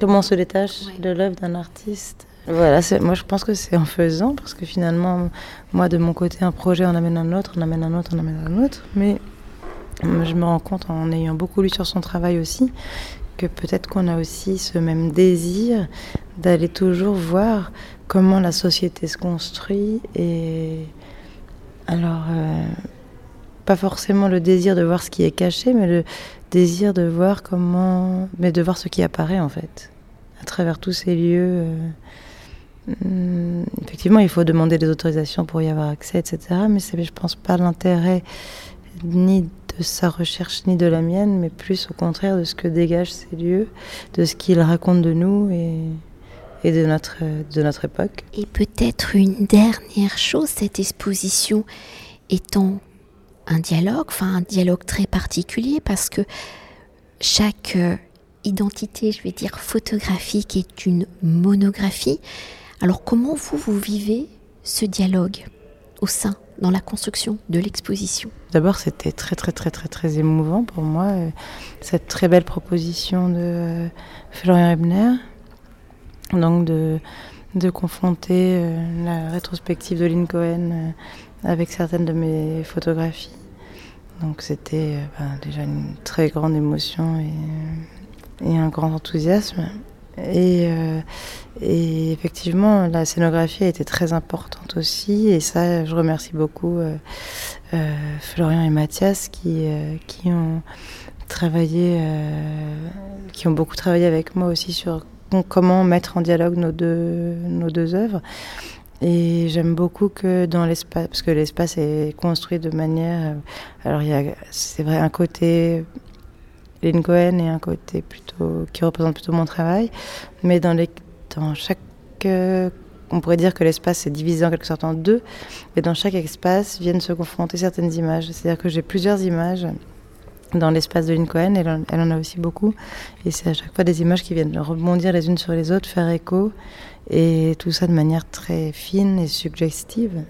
comment 0.00 0.18
on 0.18 0.22
se 0.22 0.34
détache 0.34 0.86
de 0.98 1.10
l'œuvre 1.10 1.36
d'un 1.36 1.54
artiste? 1.54 2.26
Voilà, 2.48 2.80
moi 3.00 3.14
je 3.14 3.22
pense 3.22 3.44
que 3.44 3.54
c'est 3.54 3.76
en 3.76 3.84
faisant, 3.84 4.34
parce 4.34 4.54
que 4.54 4.66
finalement, 4.66 5.30
moi 5.72 5.88
de 5.88 5.98
mon 5.98 6.12
côté, 6.12 6.44
un 6.44 6.52
projet 6.52 6.84
en 6.84 6.96
amène 6.96 7.16
un 7.16 7.32
autre, 7.38 7.52
on 7.56 7.62
amène 7.62 7.84
un 7.84 7.96
autre, 7.96 8.10
on 8.14 8.18
amène 8.18 8.44
un 8.44 8.64
autre, 8.64 8.84
mais 8.96 9.18
je 10.02 10.34
me 10.34 10.44
rends 10.44 10.58
compte 10.58 10.90
en 10.90 11.10
ayant 11.12 11.34
beaucoup 11.34 11.62
lu 11.62 11.70
sur 11.70 11.86
son 11.86 12.00
travail 12.00 12.38
aussi, 12.38 12.70
que 13.36 13.46
peut-être 13.46 13.88
qu'on 13.88 14.08
a 14.08 14.18
aussi 14.18 14.58
ce 14.58 14.78
même 14.78 15.12
désir 15.12 15.88
d'aller 16.38 16.68
toujours 16.68 17.14
voir 17.14 17.72
comment 18.08 18.40
la 18.40 18.52
société 18.52 19.06
se 19.06 19.16
construit 19.16 20.00
et 20.14 20.86
alors 21.86 22.24
euh, 22.30 22.64
pas 23.64 23.76
forcément 23.76 24.28
le 24.28 24.40
désir 24.40 24.76
de 24.76 24.82
voir 24.82 25.02
ce 25.02 25.10
qui 25.10 25.22
est 25.22 25.30
caché, 25.30 25.72
mais 25.72 25.86
le 25.86 26.04
désir 26.50 26.94
de 26.94 27.02
voir 27.02 27.42
comment, 27.42 28.28
mais 28.38 28.52
de 28.52 28.62
voir 28.62 28.78
ce 28.78 28.88
qui 28.88 29.02
apparaît 29.02 29.40
en 29.40 29.48
fait 29.48 29.90
à 30.40 30.44
travers 30.44 30.78
tous 30.78 30.92
ces 30.92 31.14
lieux. 31.14 31.40
Euh, 31.40 31.88
Hum, 33.02 33.64
effectivement, 33.82 34.20
il 34.20 34.28
faut 34.28 34.44
demander 34.44 34.76
des 34.76 34.88
autorisations 34.88 35.46
pour 35.46 35.62
y 35.62 35.68
avoir 35.68 35.88
accès, 35.88 36.18
etc. 36.18 36.38
Mais 36.68 36.80
c'est, 36.80 37.02
je 37.02 37.12
pense, 37.12 37.34
pas 37.34 37.56
l'intérêt 37.56 38.22
ni 39.04 39.42
de 39.42 39.82
sa 39.82 40.08
recherche 40.08 40.62
ni 40.66 40.76
de 40.76 40.86
la 40.86 41.02
mienne, 41.02 41.38
mais 41.38 41.50
plus 41.50 41.88
au 41.90 41.94
contraire 41.94 42.36
de 42.36 42.44
ce 42.44 42.54
que 42.54 42.68
dégagent 42.68 43.12
ces 43.12 43.36
lieux, 43.36 43.68
de 44.14 44.24
ce 44.24 44.34
qu'ils 44.34 44.60
racontent 44.60 45.00
de 45.00 45.12
nous 45.12 45.50
et, 45.50 46.70
de, 46.70 46.86
notre, 46.86 47.18
de 47.22 47.62
notre 47.62 47.84
époque. 47.84 48.24
Et 48.34 48.46
peut-être 48.46 49.16
une 49.16 49.46
dernière 49.46 50.16
chose, 50.16 50.48
cette 50.48 50.78
exposition 50.78 51.64
étant 52.30 52.80
un 53.46 53.58
dialogue, 53.58 54.06
enfin 54.08 54.36
un 54.36 54.40
dialogue 54.40 54.84
très 54.84 55.06
particulier, 55.06 55.80
parce 55.80 56.08
que 56.08 56.22
chaque 57.20 57.74
euh, 57.76 57.96
identité, 58.44 59.12
je 59.12 59.22
vais 59.22 59.32
dire 59.32 59.58
photographique, 59.58 60.56
est 60.56 60.86
une 60.86 61.06
monographie. 61.22 62.20
Alors 62.80 63.04
comment 63.04 63.34
vous, 63.34 63.56
vous 63.58 63.78
vivez 63.78 64.28
ce 64.62 64.84
dialogue 64.86 65.44
au 66.00 66.06
sein, 66.06 66.36
dans 66.64 66.70
la 66.70 66.80
construction 66.80 67.36
de 67.50 67.58
l'exposition 67.58 68.30
D'abord, 68.52 68.76
c'était 68.76 69.12
très 69.12 69.36
très 69.36 69.52
très 69.52 69.70
très 69.70 69.86
très 69.86 70.18
émouvant 70.18 70.64
pour 70.64 70.82
moi, 70.82 71.04
euh, 71.04 71.28
cette 71.82 72.08
très 72.08 72.26
belle 72.26 72.44
proposition 72.44 73.28
de 73.28 73.34
euh, 73.36 73.88
Florian 74.30 74.70
Ebner, 74.70 75.10
donc 76.32 76.64
de, 76.64 77.00
de 77.54 77.68
confronter 77.68 78.56
euh, 78.56 79.04
la 79.04 79.28
rétrospective 79.28 79.98
de 79.98 80.06
Lynn 80.06 80.26
Cohen 80.26 80.94
avec 81.42 81.70
certaines 81.70 82.06
de 82.06 82.14
mes 82.14 82.64
photographies. 82.64 83.36
Donc 84.22 84.40
c'était 84.40 85.00
ben, 85.18 85.38
déjà 85.42 85.64
une 85.64 85.96
très 86.02 86.30
grande 86.30 86.54
émotion 86.54 87.20
et, 88.40 88.56
un 88.56 88.68
grand 88.68 88.90
enthousiasme. 88.94 89.68
Et, 90.16 90.66
et, 91.60 92.12
effectivement, 92.12 92.86
la 92.88 93.04
scénographie 93.04 93.64
a 93.64 93.68
été 93.68 93.84
très 93.84 94.12
importante 94.12 94.76
aussi. 94.76 95.28
Et 95.28 95.40
ça, 95.40 95.84
je 95.84 95.94
remercie 95.94 96.32
beaucoup 96.32 96.78
euh, 96.78 96.96
euh, 97.72 97.94
Florian 98.20 98.62
et 98.62 98.70
Mathias 98.70 99.28
qui, 99.28 99.66
qui 100.06 100.28
ont 100.28 100.62
travaillé, 101.28 102.00
qui 103.32 103.48
ont 103.48 103.52
beaucoup 103.52 103.76
travaillé 103.76 104.06
avec 104.06 104.36
moi 104.36 104.48
aussi 104.48 104.72
sur 104.72 105.06
comment 105.48 105.82
mettre 105.84 106.16
en 106.16 106.20
dialogue 106.20 106.56
nos 106.56 106.72
deux, 106.72 107.34
nos 107.48 107.70
deux 107.70 107.94
œuvres. 107.94 108.20
Et 109.02 109.48
j'aime 109.48 109.74
beaucoup 109.74 110.08
que 110.08 110.46
dans 110.46 110.64
l'espace, 110.66 111.08
parce 111.08 111.22
que 111.22 111.30
l'espace 111.30 111.76
est 111.78 112.16
construit 112.16 112.58
de 112.58 112.70
manière. 112.70 113.36
Alors, 113.84 114.02
il 114.02 114.08
y 114.08 114.14
a, 114.14 114.22
c'est 114.50 114.82
vrai, 114.82 114.96
un 114.96 115.08
côté 115.08 115.84
Lynn 116.82 117.40
et 117.40 117.48
un 117.48 117.58
côté 117.58 118.02
plutôt 118.02 118.66
qui 118.72 118.84
représente 118.84 119.14
plutôt 119.14 119.32
mon 119.32 119.44
travail. 119.44 119.90
Mais 120.42 120.60
dans, 120.60 120.74
les, 120.74 120.88
dans 121.36 121.54
chaque. 121.54 121.78
Euh, 122.24 122.70
on 123.10 123.20
pourrait 123.20 123.36
dire 123.36 123.54
que 123.54 123.62
l'espace 123.64 124.06
est 124.06 124.10
divisé 124.10 124.44
en 124.44 124.50
quelque 124.50 124.66
sorte 124.66 124.82
en 124.82 124.94
deux, 124.94 125.22
mais 125.76 125.82
dans 125.82 125.94
chaque 125.94 126.14
espace 126.14 126.80
viennent 126.80 127.00
se 127.00 127.12
confronter 127.12 127.58
certaines 127.58 127.92
images. 127.92 128.30
C'est-à-dire 128.30 128.60
que 128.60 128.68
j'ai 128.68 128.82
plusieurs 128.82 129.22
images 129.22 129.66
dans 130.58 130.70
l'espace 130.70 131.06
de 131.06 131.14
Lynn 131.14 131.26
Cohen, 131.26 131.54
elle, 131.54 131.84
elle 131.88 132.00
en 132.00 132.10
a 132.10 132.18
aussi 132.18 132.38
beaucoup, 132.38 132.74
et 133.24 133.30
c'est 133.30 133.50
à 133.50 133.54
chaque 133.54 133.74
fois 133.74 133.84
des 133.84 134.02
images 134.02 134.22
qui 134.22 134.34
viennent 134.34 134.58
rebondir 134.58 135.12
les 135.12 135.26
unes 135.26 135.38
sur 135.38 135.52
les 135.52 135.72
autres, 135.72 135.88
faire 135.88 136.08
écho, 136.08 136.52
et 137.10 137.54
tout 137.58 137.72
ça 137.72 137.86
de 137.86 137.92
manière 137.92 138.28
très 138.28 138.72
fine 138.72 139.18
et 139.18 139.26
suggestive. 139.26 140.24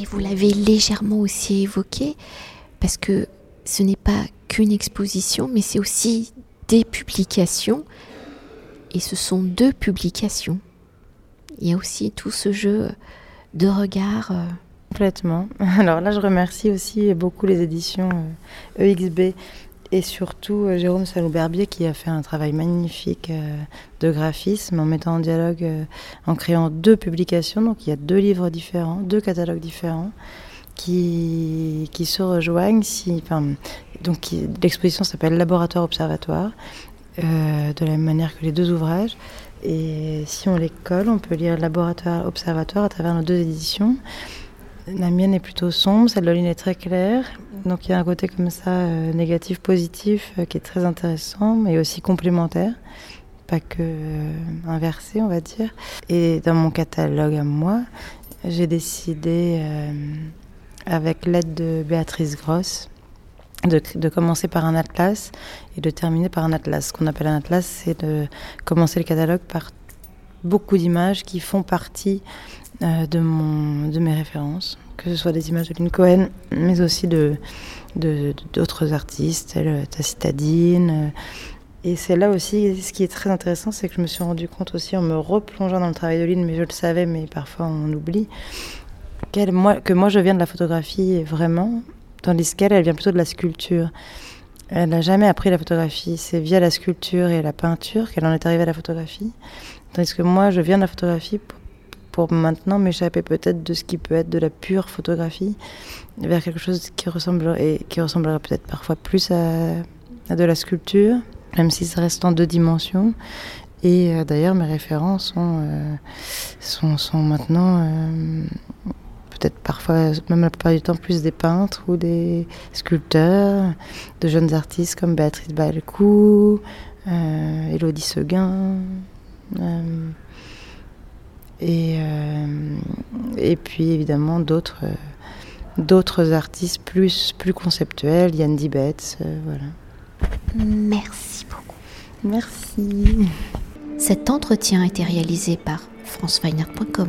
Et 0.00 0.04
vous 0.04 0.18
l'avez 0.18 0.50
légèrement 0.50 1.20
aussi 1.20 1.62
évoqué, 1.62 2.16
parce 2.80 2.96
que 2.96 3.26
ce 3.64 3.82
n'est 3.82 3.96
pas 3.96 4.24
qu'une 4.48 4.72
exposition, 4.72 5.48
mais 5.52 5.62
c'est 5.62 5.78
aussi 5.78 6.32
des 6.68 6.84
publications. 6.84 7.84
Et 8.94 9.00
ce 9.00 9.16
sont 9.16 9.42
deux 9.42 9.72
publications. 9.72 10.58
Il 11.60 11.68
y 11.68 11.72
a 11.72 11.76
aussi 11.76 12.12
tout 12.12 12.30
ce 12.30 12.52
jeu 12.52 12.90
de 13.52 13.68
regard. 13.68 14.30
Euh, 14.30 14.44
Complètement. 14.90 15.48
Alors 15.78 16.00
là, 16.00 16.12
je 16.12 16.20
remercie 16.20 16.70
aussi 16.70 17.12
beaucoup 17.14 17.46
les 17.46 17.60
éditions 17.60 18.08
EXB 18.78 19.18
euh, 19.18 19.32
et 19.90 20.02
surtout 20.02 20.68
Jérôme 20.76 21.04
Salou-Berbier 21.04 21.66
qui 21.66 21.86
a 21.86 21.94
fait 21.94 22.10
un 22.10 22.22
travail 22.22 22.52
magnifique 22.52 23.30
de 24.00 24.10
graphisme 24.10 24.80
en 24.80 24.84
mettant 24.84 25.16
en 25.16 25.20
dialogue, 25.20 25.64
en 26.26 26.34
créant 26.34 26.70
deux 26.70 26.96
publications. 26.96 27.60
Donc 27.60 27.86
il 27.86 27.90
y 27.90 27.92
a 27.92 27.96
deux 27.96 28.18
livres 28.18 28.50
différents, 28.50 28.96
deux 28.96 29.20
catalogues 29.20 29.60
différents 29.60 30.10
qui, 30.74 31.88
qui 31.92 32.06
se 32.06 32.22
rejoignent. 32.22 32.82
Si, 32.82 33.22
donc 34.02 34.34
l'exposition 34.62 35.04
s'appelle 35.04 35.36
Laboratoire 35.36 35.84
Observatoire, 35.84 36.50
de 37.18 37.84
la 37.84 37.90
même 37.92 38.02
manière 38.02 38.36
que 38.36 38.44
les 38.44 38.52
deux 38.52 38.72
ouvrages. 38.72 39.16
Et 39.62 40.24
si 40.26 40.48
on 40.48 40.56
les 40.56 40.70
colle, 40.70 41.08
on 41.08 41.18
peut 41.18 41.34
lire 41.34 41.58
Laboratoire 41.58 42.26
Observatoire 42.26 42.84
à 42.84 42.88
travers 42.88 43.14
nos 43.14 43.22
deux 43.22 43.38
éditions. 43.38 43.96
La 44.86 45.08
mienne 45.08 45.32
est 45.32 45.40
plutôt 45.40 45.70
sombre, 45.70 46.10
celle 46.10 46.26
de 46.26 46.30
Lynn 46.30 46.44
est 46.44 46.54
très 46.54 46.74
claire. 46.74 47.24
Donc 47.64 47.86
il 47.86 47.92
y 47.92 47.94
a 47.94 47.98
un 47.98 48.04
côté 48.04 48.28
comme 48.28 48.50
ça, 48.50 48.70
euh, 48.70 49.12
négatif, 49.14 49.58
positif, 49.58 50.34
euh, 50.38 50.44
qui 50.44 50.58
est 50.58 50.60
très 50.60 50.84
intéressant, 50.84 51.54
mais 51.54 51.78
aussi 51.78 52.02
complémentaire, 52.02 52.74
pas 53.46 53.60
que 53.60 53.76
euh, 53.80 54.32
inversé, 54.68 55.22
on 55.22 55.28
va 55.28 55.40
dire. 55.40 55.70
Et 56.10 56.40
dans 56.40 56.52
mon 56.52 56.70
catalogue 56.70 57.34
à 57.34 57.44
moi, 57.44 57.80
j'ai 58.44 58.66
décidé, 58.66 59.62
avec 60.84 61.24
l'aide 61.24 61.54
de 61.54 61.82
Béatrice 61.82 62.36
Gross, 62.36 62.90
de, 63.66 64.08
commencer 64.08 64.48
par 64.48 64.64
un 64.64 64.74
atlas 64.74 65.32
et 65.76 65.80
de 65.80 65.90
terminer 65.90 66.28
par 66.28 66.44
un 66.44 66.52
atlas. 66.52 66.88
Ce 66.88 66.92
qu'on 66.92 67.06
appelle 67.06 67.26
un 67.26 67.36
atlas, 67.36 67.64
c'est 67.64 68.04
de 68.04 68.26
commencer 68.64 69.00
le 69.00 69.04
catalogue 69.04 69.40
par 69.40 69.70
beaucoup 70.42 70.76
d'images 70.76 71.22
qui 71.22 71.40
font 71.40 71.62
partie 71.62 72.22
euh, 72.82 73.06
de, 73.06 73.20
mon, 73.20 73.88
de 73.88 73.98
mes 73.98 74.14
références, 74.14 74.78
que 74.96 75.08
ce 75.10 75.16
soit 75.16 75.32
des 75.32 75.48
images 75.48 75.68
de 75.68 75.74
Lynn 75.78 75.90
Cohen, 75.90 76.28
mais 76.50 76.80
aussi 76.80 77.06
de, 77.06 77.36
d'autres 78.52 78.92
artistes, 78.92 79.52
tels 79.54 79.86
Tacitadine. 79.88 80.90
Euh. 80.90 81.08
Et 81.86 81.96
c'est 81.96 82.16
là 82.16 82.30
aussi, 82.30 82.80
ce 82.80 82.92
qui 82.92 83.04
est 83.04 83.08
très 83.12 83.30
intéressant, 83.30 83.70
c'est 83.70 83.88
que 83.88 83.94
je 83.94 84.00
me 84.00 84.06
suis 84.06 84.24
rendu 84.24 84.48
compte 84.48 84.74
aussi 84.74 84.96
en 84.96 85.02
me 85.02 85.16
replongeant 85.16 85.80
dans 85.80 85.88
le 85.88 85.94
travail 85.94 86.18
de 86.18 86.24
Lynn, 86.24 86.44
mais 86.44 86.56
je 86.56 86.62
le 86.62 86.70
savais, 86.70 87.04
mais 87.04 87.26
parfois 87.26 87.66
on 87.66 87.92
oublie, 87.92 88.26
moi, 89.52 89.80
que 89.80 89.92
moi 89.92 90.08
je 90.08 90.18
viens 90.20 90.34
de 90.34 90.38
la 90.38 90.46
photographie 90.46 91.22
vraiment, 91.24 91.82
tandis 92.24 92.54
qu'elle, 92.56 92.72
elle 92.72 92.82
vient 92.82 92.94
plutôt 92.94 93.12
de 93.12 93.18
la 93.18 93.26
sculpture. 93.26 93.90
Elle 94.70 94.88
n'a 94.88 95.02
jamais 95.02 95.28
appris 95.28 95.50
la 95.50 95.58
photographie. 95.58 96.16
C'est 96.16 96.40
via 96.40 96.58
la 96.58 96.70
sculpture 96.70 97.28
et 97.28 97.42
la 97.42 97.52
peinture 97.52 98.10
qu'elle 98.10 98.24
en 98.24 98.32
est 98.32 98.46
arrivée 98.46 98.62
à 98.62 98.66
la 98.66 98.72
photographie. 98.72 99.32
Tandis 99.92 100.14
que 100.14 100.22
moi, 100.22 100.50
je 100.50 100.62
viens 100.62 100.76
de 100.76 100.82
la 100.82 100.86
photographie 100.86 101.38
pour, 102.10 102.32
maintenant 102.32 102.78
m'échapper 102.78 103.22
peut-être 103.22 103.62
de 103.62 103.74
ce 103.74 103.84
qui 103.84 103.98
peut 103.98 104.14
être 104.14 104.30
de 104.30 104.38
la 104.38 104.48
pure 104.48 104.88
photographie 104.88 105.56
vers 106.18 106.42
quelque 106.42 106.60
chose 106.60 106.90
qui 106.96 107.10
ressemblerait, 107.10 107.80
qui 107.88 108.00
ressemblerait 108.00 108.38
peut-être 108.38 108.66
parfois 108.66 108.96
plus 108.96 109.30
à, 109.30 109.82
de 110.34 110.44
la 110.44 110.54
sculpture, 110.54 111.16
même 111.58 111.70
si 111.70 111.84
ça 111.84 112.00
reste 112.00 112.24
en 112.24 112.32
deux 112.32 112.46
dimensions. 112.46 113.14
Et 113.82 114.14
euh, 114.14 114.24
d'ailleurs, 114.24 114.54
mes 114.54 114.64
références 114.64 115.34
sont, 115.34 115.60
euh, 115.60 115.94
sont, 116.58 116.96
sont, 116.96 117.18
maintenant 117.18 117.82
euh, 117.82 118.44
peut-être 119.44 119.58
parfois, 119.58 120.12
même 120.30 120.40
la 120.40 120.50
plupart 120.50 120.72
du 120.72 120.80
temps, 120.80 120.94
plus 120.94 121.22
des 121.22 121.30
peintres 121.30 121.84
ou 121.88 121.96
des 121.96 122.46
sculpteurs, 122.72 123.72
de 124.20 124.28
jeunes 124.28 124.54
artistes 124.54 124.98
comme 124.98 125.14
Béatrice 125.14 125.48
Balcou, 125.48 126.60
euh, 127.06 127.74
Elodie 127.74 128.00
Seguin. 128.00 128.76
Euh, 129.60 130.08
et, 131.60 131.96
euh, 131.98 132.76
et 133.36 133.56
puis 133.56 133.90
évidemment 133.90 134.40
d'autres 134.40 134.84
d'autres 135.76 136.32
artistes 136.32 136.80
plus, 136.82 137.32
plus 137.36 137.52
conceptuels, 137.52 138.34
Yann 138.34 138.54
Dibetz, 138.56 139.18
voilà. 139.44 139.64
Merci 140.54 141.44
beaucoup. 141.50 141.76
Merci. 142.22 143.28
Cet 143.98 144.30
entretien 144.30 144.82
a 144.82 144.86
été 144.86 145.02
réalisé 145.02 145.56
par 145.56 145.82
franceweiner.com. 146.04 147.08